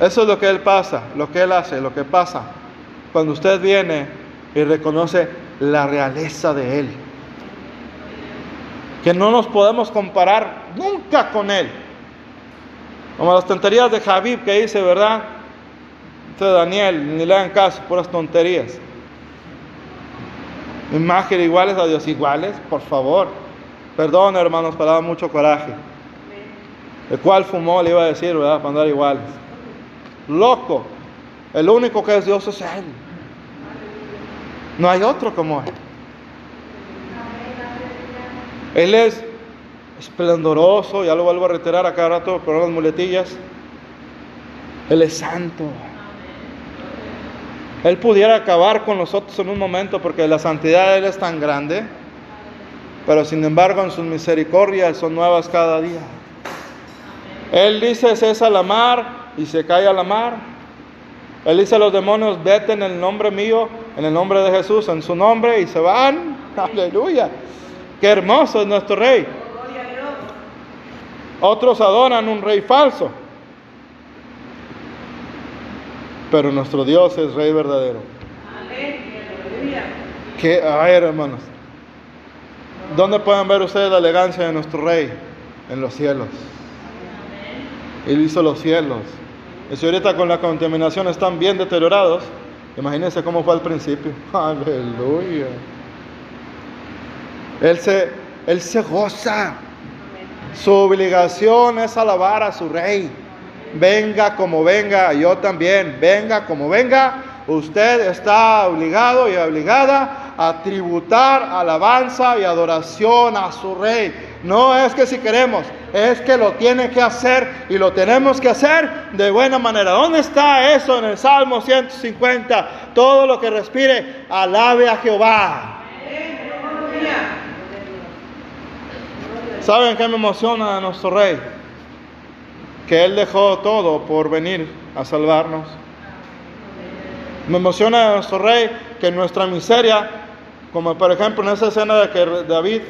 Eso 0.00 0.22
es 0.22 0.28
lo 0.28 0.38
que 0.38 0.48
Él 0.48 0.60
pasa, 0.60 1.02
lo 1.16 1.32
que 1.32 1.42
Él 1.42 1.52
hace, 1.52 1.80
lo 1.80 1.92
que 1.92 2.04
pasa. 2.04 2.42
Cuando 3.12 3.32
usted 3.32 3.60
viene 3.60 4.06
y 4.54 4.62
reconoce 4.62 5.28
la 5.58 5.86
realeza 5.86 6.54
de 6.54 6.80
Él. 6.80 6.88
Que 9.02 9.14
no 9.14 9.30
nos 9.30 9.46
podemos 9.46 9.90
comparar 9.90 10.66
nunca 10.76 11.30
con 11.30 11.50
Él. 11.50 11.70
Como 13.16 13.34
las 13.34 13.46
tonterías 13.46 13.90
de 13.90 14.00
Javib 14.00 14.44
que 14.44 14.60
dice, 14.60 14.80
¿verdad? 14.82 15.22
Entonces 16.32 16.56
Daniel, 16.56 17.16
ni 17.16 17.24
le 17.24 17.34
hagan 17.34 17.50
caso, 17.50 17.80
puras 17.88 18.10
tonterías. 18.10 18.78
Imagen 20.92 21.40
iguales 21.40 21.76
a 21.78 21.86
Dios, 21.86 22.06
iguales, 22.06 22.54
por 22.68 22.80
favor. 22.82 23.28
Perdón, 23.96 24.36
hermanos, 24.36 24.76
para 24.76 24.92
dar 24.92 25.02
mucho 25.02 25.30
coraje. 25.30 25.72
El 27.10 27.18
cual 27.20 27.44
fumó, 27.44 27.82
le 27.82 27.90
iba 27.90 28.02
a 28.02 28.06
decir, 28.06 28.36
¿verdad? 28.36 28.58
Para 28.58 28.68
andar 28.68 28.88
iguales. 28.88 29.22
Loco. 30.28 30.84
El 31.54 31.70
único 31.70 32.04
que 32.04 32.18
es 32.18 32.26
Dios 32.26 32.46
es 32.46 32.60
Él. 32.60 32.84
No 34.78 34.90
hay 34.90 35.02
otro 35.02 35.34
como 35.34 35.62
Él. 35.62 35.72
Él 38.74 38.94
es 38.94 39.24
esplendoroso, 39.98 41.04
ya 41.04 41.14
lo 41.14 41.24
vuelvo 41.24 41.46
a 41.46 41.48
reiterar 41.48 41.86
a 41.86 41.94
cada 41.94 42.08
rato 42.08 42.40
con 42.44 42.60
las 42.60 42.68
muletillas. 42.68 43.36
Él 44.90 45.02
es 45.02 45.18
santo. 45.18 45.64
Él 47.84 47.98
pudiera 47.98 48.36
acabar 48.36 48.84
con 48.84 48.98
nosotros 48.98 49.38
en 49.38 49.48
un 49.48 49.58
momento 49.58 50.00
porque 50.00 50.26
la 50.26 50.38
santidad 50.38 50.92
de 50.92 50.98
Él 50.98 51.04
es 51.04 51.18
tan 51.18 51.40
grande, 51.40 51.84
pero 53.06 53.24
sin 53.24 53.44
embargo 53.44 53.82
en 53.82 53.90
sus 53.90 54.04
misericordias 54.04 54.96
son 54.96 55.14
nuevas 55.14 55.48
cada 55.48 55.80
día. 55.80 56.00
Él 57.52 57.80
dice, 57.80 58.16
cesa 58.16 58.50
la 58.50 58.62
mar 58.62 59.32
y 59.36 59.46
se 59.46 59.64
cae 59.64 59.86
a 59.86 59.92
la 59.92 60.02
mar. 60.02 60.36
Él 61.44 61.58
dice 61.58 61.76
a 61.76 61.78
los 61.78 61.92
demonios, 61.92 62.42
vete 62.42 62.72
en 62.72 62.82
el 62.82 62.98
nombre 62.98 63.30
mío, 63.30 63.68
en 63.96 64.04
el 64.04 64.12
nombre 64.12 64.40
de 64.40 64.50
Jesús, 64.50 64.88
en 64.88 65.00
su 65.00 65.14
nombre, 65.14 65.60
y 65.60 65.66
se 65.68 65.78
van. 65.78 66.36
Aleluya. 66.56 67.30
Qué 68.00 68.08
hermoso 68.08 68.62
es 68.62 68.66
nuestro 68.66 68.96
rey. 68.96 69.24
Otros 71.40 71.80
adoran 71.80 72.28
un 72.28 72.42
rey 72.42 72.60
falso. 72.60 73.10
Pero 76.30 76.50
nuestro 76.50 76.84
Dios 76.84 77.16
es 77.18 77.34
rey 77.34 77.52
verdadero. 77.52 78.00
Que, 80.40 80.62
ay, 80.62 80.92
hermanos. 80.92 81.40
¿Dónde 82.96 83.18
pueden 83.20 83.48
ver 83.48 83.62
ustedes 83.62 83.90
la 83.90 83.98
elegancia 83.98 84.46
de 84.46 84.52
nuestro 84.52 84.84
rey? 84.84 85.12
En 85.70 85.80
los 85.80 85.94
cielos. 85.94 86.28
Él 88.06 88.20
hizo 88.20 88.42
los 88.42 88.60
cielos. 88.60 89.00
Y 89.72 89.76
si 89.76 89.86
ahorita 89.86 90.16
con 90.16 90.28
la 90.28 90.38
contaminación 90.40 91.08
están 91.08 91.38
bien 91.38 91.58
deteriorados, 91.58 92.22
imagínense 92.76 93.22
cómo 93.24 93.42
fue 93.42 93.54
al 93.54 93.62
principio. 93.62 94.12
Aleluya. 94.32 95.46
Él 97.60 97.78
se, 97.78 98.10
él 98.46 98.60
se 98.60 98.82
goza. 98.82 99.56
Su 100.62 100.72
obligación 100.72 101.78
es 101.78 101.96
alabar 101.96 102.42
a 102.42 102.52
su 102.52 102.68
rey. 102.68 103.10
Venga 103.74 104.34
como 104.36 104.64
venga, 104.64 105.12
yo 105.12 105.36
también. 105.38 105.98
Venga 106.00 106.46
como 106.46 106.68
venga, 106.68 107.22
usted 107.46 108.08
está 108.08 108.66
obligado 108.66 109.28
y 109.28 109.36
obligada 109.36 110.34
a 110.36 110.62
tributar 110.62 111.42
alabanza 111.42 112.38
y 112.38 112.44
adoración 112.44 113.36
a 113.36 113.52
su 113.52 113.74
rey. 113.74 114.12
No 114.42 114.76
es 114.76 114.94
que 114.94 115.06
si 115.06 115.18
queremos, 115.18 115.64
es 115.92 116.20
que 116.22 116.36
lo 116.36 116.52
tiene 116.52 116.90
que 116.90 117.00
hacer 117.02 117.66
y 117.68 117.78
lo 117.78 117.92
tenemos 117.92 118.40
que 118.40 118.48
hacer 118.48 119.10
de 119.12 119.30
buena 119.30 119.58
manera. 119.58 119.92
¿Dónde 119.92 120.20
está 120.20 120.74
eso 120.74 120.98
en 120.98 121.04
el 121.06 121.18
Salmo 121.18 121.60
150? 121.60 122.92
Todo 122.94 123.26
lo 123.26 123.40
que 123.40 123.50
respire, 123.50 124.24
alabe 124.28 124.88
a 124.88 124.96
Jehová. 124.96 125.82
¿Saben 129.66 129.96
qué 129.96 130.06
me 130.06 130.14
emociona 130.14 130.76
a 130.76 130.80
nuestro 130.80 131.10
rey? 131.10 131.40
Que 132.86 133.04
Él 133.04 133.16
dejó 133.16 133.58
todo 133.58 134.02
por 134.02 134.30
venir 134.30 134.68
a 134.94 135.04
salvarnos. 135.04 135.66
Me 137.48 137.56
emociona 137.56 138.10
a 138.10 138.14
nuestro 138.14 138.38
rey 138.38 138.70
que 139.00 139.10
nuestra 139.10 139.44
miseria, 139.48 140.08
como 140.72 140.96
por 140.96 141.10
ejemplo 141.10 141.42
en 141.42 141.48
esa 141.48 141.66
escena 141.66 141.96
de 141.96 142.10
que 142.10 142.44
David 142.46 142.82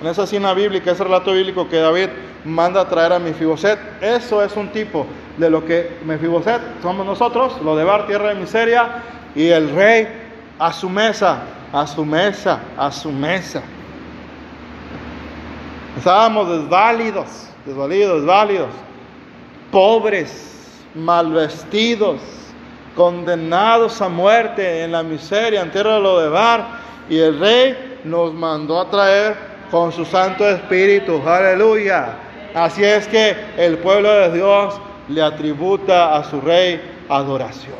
en 0.00 0.06
esa 0.06 0.22
escena 0.22 0.54
bíblica, 0.54 0.92
ese 0.92 1.02
relato 1.02 1.32
bíblico 1.32 1.68
que 1.68 1.78
David 1.78 2.10
manda 2.44 2.82
a 2.82 2.88
traer 2.88 3.12
a 3.12 3.18
Mefiboset, 3.18 3.80
eso 4.00 4.40
es 4.40 4.54
un 4.54 4.68
tipo 4.68 5.06
de 5.36 5.50
lo 5.50 5.66
que 5.66 5.98
Mefiboset 6.04 6.62
somos 6.80 7.04
nosotros, 7.04 7.60
lo 7.64 7.74
de 7.74 7.82
Bar, 7.82 8.06
tierra 8.06 8.28
de 8.28 8.36
miseria, 8.36 9.02
y 9.34 9.48
el 9.48 9.68
rey 9.70 10.06
a 10.60 10.72
su 10.72 10.88
mesa, 10.88 11.40
a 11.72 11.88
su 11.88 12.04
mesa, 12.04 12.60
a 12.78 12.92
su 12.92 13.10
mesa. 13.10 13.62
Estábamos 16.00 16.48
desválidos, 16.48 17.26
desvalidos, 17.66 18.22
desválidos, 18.22 18.70
pobres, 19.70 20.82
mal 20.94 21.30
vestidos, 21.30 22.22
condenados 22.96 24.00
a 24.00 24.08
muerte 24.08 24.82
en 24.82 24.92
la 24.92 25.02
miseria, 25.02 25.60
en 25.60 25.70
tierra 25.70 26.00
de 26.00 26.28
Bar, 26.30 26.68
y 27.10 27.18
el 27.18 27.38
rey 27.38 27.98
nos 28.04 28.32
mandó 28.32 28.80
a 28.80 28.88
traer 28.88 29.36
con 29.70 29.92
su 29.92 30.06
Santo 30.06 30.48
Espíritu. 30.48 31.20
Aleluya. 31.28 32.16
Así 32.54 32.82
es 32.82 33.06
que 33.06 33.36
el 33.58 33.76
pueblo 33.76 34.10
de 34.10 34.32
Dios 34.32 34.80
le 35.06 35.20
atributa 35.20 36.16
a 36.16 36.24
su 36.24 36.40
rey 36.40 36.80
adoración. 37.10 37.76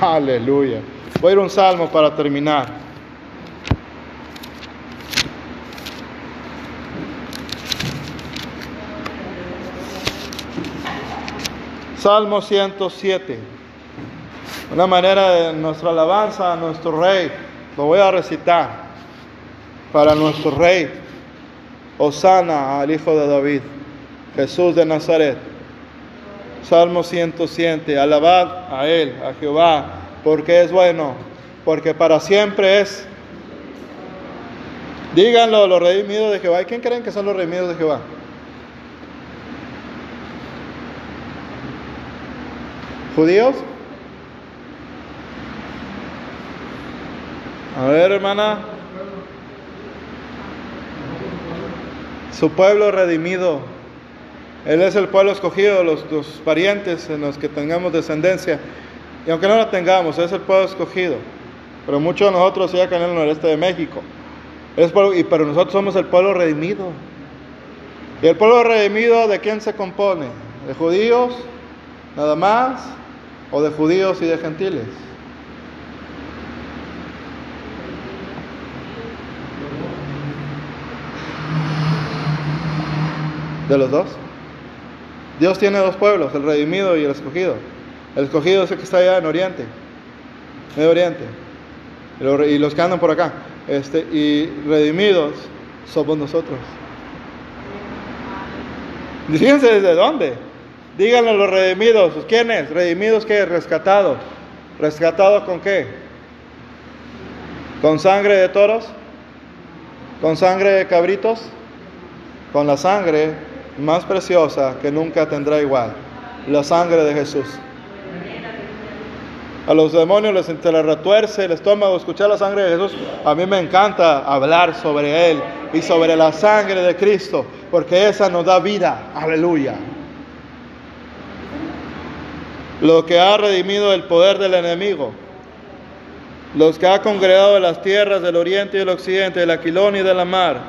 Aleluya. 0.00 0.78
Voy 1.20 1.30
a 1.30 1.32
ir 1.32 1.38
un 1.40 1.50
salmo 1.50 1.88
para 1.88 2.14
terminar. 2.14 2.83
Salmo 12.04 12.42
107. 12.42 13.38
Una 14.74 14.86
manera 14.86 15.30
de 15.30 15.52
nuestra 15.54 15.88
alabanza 15.88 16.52
a 16.52 16.56
nuestro 16.56 17.00
rey. 17.00 17.32
Lo 17.78 17.86
voy 17.86 17.98
a 17.98 18.10
recitar 18.10 18.68
para 19.90 20.14
nuestro 20.14 20.50
rey. 20.50 20.90
Osana 21.96 22.82
al 22.82 22.90
Hijo 22.90 23.18
de 23.18 23.26
David, 23.26 23.60
Jesús 24.36 24.74
de 24.74 24.84
Nazaret. 24.84 25.38
Salmo 26.62 27.02
107. 27.02 27.98
Alabad 27.98 28.70
a 28.70 28.86
Él, 28.86 29.16
a 29.24 29.32
Jehová, 29.40 29.86
porque 30.22 30.60
es 30.60 30.70
bueno, 30.70 31.14
porque 31.64 31.94
para 31.94 32.20
siempre 32.20 32.82
es. 32.82 33.06
Díganlo, 35.14 35.66
los 35.66 35.80
redimidos 35.80 36.32
de 36.32 36.40
Jehová. 36.40 36.60
¿Y 36.60 36.64
quién 36.66 36.82
creen 36.82 37.02
que 37.02 37.10
son 37.10 37.24
los 37.24 37.34
redimidos 37.34 37.70
de 37.70 37.76
Jehová? 37.76 38.00
¿Judíos? 43.14 43.54
A 47.78 47.86
ver, 47.86 48.10
hermana. 48.10 48.58
Su 52.32 52.50
pueblo 52.50 52.90
redimido. 52.90 53.60
Él 54.66 54.80
es 54.82 54.96
el 54.96 55.08
pueblo 55.08 55.30
escogido, 55.30 55.84
los, 55.84 56.02
parientes 56.44 57.08
en 57.08 57.20
los 57.20 57.38
que 57.38 57.48
tengamos 57.48 57.92
descendencia. 57.92 58.58
Y 59.26 59.30
aunque 59.30 59.46
no 59.46 59.56
la 59.56 59.70
tengamos, 59.70 60.18
es 60.18 60.32
el 60.32 60.40
pueblo 60.40 60.64
escogido. 60.64 61.16
Pero 61.86 62.00
muchos 62.00 62.28
de 62.28 62.32
nosotros 62.32 62.72
ya 62.72 62.84
acá 62.84 62.96
en 62.96 63.02
el 63.02 63.14
noreste 63.14 63.46
de 63.46 63.56
México. 63.56 64.02
Es 64.76 64.92
y, 65.14 65.22
pero 65.22 65.46
nosotros 65.46 65.72
somos 65.72 65.94
el 65.94 66.06
pueblo 66.06 66.34
redimido. 66.34 66.90
¿Y 68.22 68.26
el 68.26 68.36
pueblo 68.36 68.64
redimido 68.64 69.28
de 69.28 69.38
quién 69.38 69.60
se 69.60 69.74
compone? 69.74 70.26
¿De 70.66 70.74
judíos 70.74 71.36
nada 72.16 72.34
más? 72.34 72.94
o 73.54 73.62
de 73.62 73.70
judíos 73.70 74.20
y 74.20 74.26
de 74.26 74.36
gentiles? 74.36 74.82
¿De 83.68 83.78
los 83.78 83.92
dos? 83.92 84.08
Dios 85.38 85.56
tiene 85.60 85.78
dos 85.78 85.94
pueblos, 85.94 86.34
el 86.34 86.42
redimido 86.42 86.96
y 86.96 87.04
el 87.04 87.12
escogido. 87.12 87.54
El 88.16 88.24
escogido 88.24 88.64
es 88.64 88.72
el 88.72 88.78
que 88.78 88.82
está 88.82 88.96
allá 88.96 89.18
en 89.18 89.26
Oriente, 89.26 89.64
Medio 90.76 90.90
Oriente, 90.90 91.24
y 92.48 92.58
los 92.58 92.74
que 92.74 92.82
andan 92.82 92.98
por 92.98 93.12
acá. 93.12 93.32
Este, 93.68 94.00
y 94.00 94.46
redimidos 94.66 95.34
somos 95.86 96.18
nosotros. 96.18 96.58
Fíjense 99.30 99.74
desde 99.74 99.94
dónde. 99.94 100.34
Díganle 100.96 101.30
a 101.30 101.34
los 101.34 101.50
redimidos, 101.50 102.12
¿quiénes? 102.28 102.70
Redimidos 102.70 103.26
que 103.26 103.44
rescatados. 103.44 104.18
¿Rescatados 104.78 105.44
con 105.44 105.60
qué? 105.60 105.86
¿Con 107.82 107.98
sangre 107.98 108.36
de 108.36 108.48
toros? 108.48 108.86
¿Con 110.20 110.36
sangre 110.36 110.70
de 110.70 110.86
cabritos? 110.86 111.42
Con 112.52 112.66
la 112.66 112.76
sangre 112.76 113.34
más 113.78 114.04
preciosa 114.04 114.76
que 114.80 114.90
nunca 114.90 115.28
tendrá 115.28 115.60
igual, 115.60 115.92
la 116.46 116.62
sangre 116.62 117.02
de 117.04 117.12
Jesús. 117.12 117.46
A 119.66 119.72
los 119.72 119.92
demonios 119.92 120.34
les 120.34 120.46
retuerce 120.46 121.46
el 121.46 121.52
estómago 121.52 121.96
escuchar 121.96 122.28
la 122.28 122.36
sangre 122.36 122.64
de 122.64 122.70
Jesús. 122.76 122.96
A 123.24 123.34
mí 123.34 123.46
me 123.46 123.58
encanta 123.58 124.18
hablar 124.18 124.74
sobre 124.74 125.30
Él 125.30 125.42
y 125.72 125.80
sobre 125.80 126.14
la 126.16 126.32
sangre 126.32 126.82
de 126.82 126.94
Cristo, 126.94 127.46
porque 127.70 128.08
esa 128.08 128.28
nos 128.28 128.44
da 128.44 128.60
vida. 128.60 129.10
Aleluya. 129.14 129.74
Lo 132.84 133.06
que 133.06 133.18
ha 133.18 133.38
redimido 133.38 133.94
el 133.94 134.02
poder 134.02 134.36
del 134.36 134.52
enemigo. 134.52 135.10
Los 136.54 136.78
que 136.78 136.86
ha 136.86 137.00
congregado 137.00 137.54
de 137.54 137.60
las 137.60 137.80
tierras 137.80 138.20
del 138.20 138.36
oriente 138.36 138.76
y 138.76 138.80
del 138.80 138.90
occidente, 138.90 139.40
de 139.40 139.46
la 139.46 139.54
Aquilón 139.54 139.96
y 139.96 140.02
de 140.02 140.12
la 140.12 140.26
mar, 140.26 140.60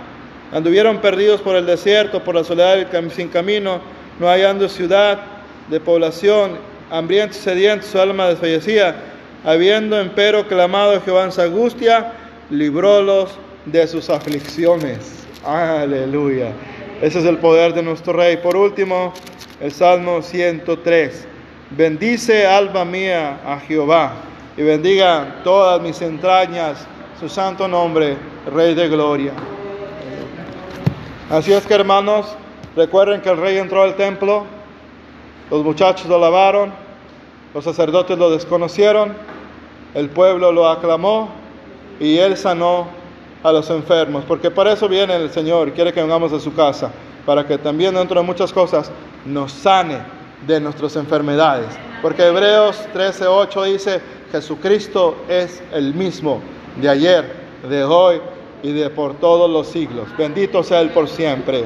anduvieron 0.53 0.99
perdidos 0.99 1.41
por 1.41 1.57
el 1.57 1.66
desierto, 1.66 2.24
por 2.24 2.36
la 2.36 2.45
soledad 2.45 2.88
sin 3.13 3.28
camino, 3.28 3.82
no 4.18 4.30
hallando 4.30 4.70
ciudad 4.70 5.20
de 5.68 5.78
población 5.82 6.57
hambriento 6.89 7.36
y 7.36 7.41
sediento, 7.41 7.86
su 7.86 7.99
alma 7.99 8.30
desfallecía. 8.30 8.95
Habiendo 9.43 9.99
empero 9.99 10.47
clamado 10.47 10.95
a 10.95 11.01
Jehová 11.01 11.26
en 11.26 11.34
su 11.34 11.41
angustia, 11.41 12.13
librólos 12.49 13.38
de 13.66 13.86
sus 13.88 14.09
aflicciones. 14.09 15.28
Aleluya. 15.43 16.53
Ese 17.01 17.20
es 17.20 17.26
el 17.26 17.39
poder 17.39 17.74
de 17.74 17.84
nuestro 17.84 18.13
Rey. 18.13 18.38
Por 18.38 18.55
último, 18.55 19.13
el 19.59 19.74
Salmo 19.74 20.22
103. 20.22 21.34
Bendice 21.78 22.47
alma 22.47 22.86
mía 22.86 23.41
a 23.45 23.59
Jehová 23.59 24.13
y 24.55 24.63
bendiga 24.63 25.41
todas 25.43 25.82
mis 25.82 26.01
entrañas 26.01 26.88
su 27.19 27.28
santo 27.28 27.67
nombre, 27.67 28.15
Rey 28.53 28.73
de 28.73 28.88
gloria. 28.88 29.34
Así 31.30 31.51
es 31.51 31.65
que 31.65 31.73
hermanos, 31.73 32.34
recuerden 32.78 33.19
que 33.19 33.30
el 33.30 33.36
rey 33.38 33.57
entró 33.57 33.84
al 33.84 33.95
templo, 33.95 34.45
los 35.51 35.65
muchachos 35.65 36.07
lo 36.07 36.17
lavaron, 36.17 36.71
los 37.53 37.65
sacerdotes 37.65 38.17
lo 38.17 38.32
desconocieron, 38.32 39.13
el 39.95 40.07
pueblo 40.07 40.53
lo 40.53 40.69
aclamó 40.69 41.28
y 41.99 42.19
él 42.19 42.38
sanó 42.38 42.88
a 43.43 43.51
los 43.51 43.69
enfermos, 43.69 44.23
porque 44.26 44.49
para 44.49 44.71
eso 44.71 44.88
viene 44.88 45.15
el 45.15 45.30
Señor, 45.30 45.73
quiere 45.73 45.91
que 45.91 46.01
vengamos 46.01 46.32
a 46.32 46.39
su 46.39 46.53
casa, 46.53 46.89
para 47.26 47.45
que 47.45 47.57
también 47.57 47.95
dentro 47.95 48.21
de 48.21 48.26
muchas 48.26 48.53
cosas 48.53 48.89
nos 49.26 49.51
sane 49.51 50.15
de 50.48 50.60
nuestras 50.60 50.96
enfermedades. 50.96 51.68
Porque 52.02 52.28
Hebreos 52.28 52.78
13:8 52.93 53.64
dice, 53.72 54.02
Jesucristo 54.32 55.16
es 55.28 55.62
el 55.72 55.93
mismo 55.93 56.39
de 56.82 56.89
ayer, 56.89 57.26
de 57.70 57.84
hoy 57.84 58.22
y 58.64 58.72
de 58.72 58.89
por 58.89 59.16
todos 59.16 59.50
los 59.50 59.68
siglos. 59.68 60.08
Bendito 60.18 60.64
sea 60.64 60.82
Él 60.82 60.89
por 60.89 61.08
siempre. 61.08 61.66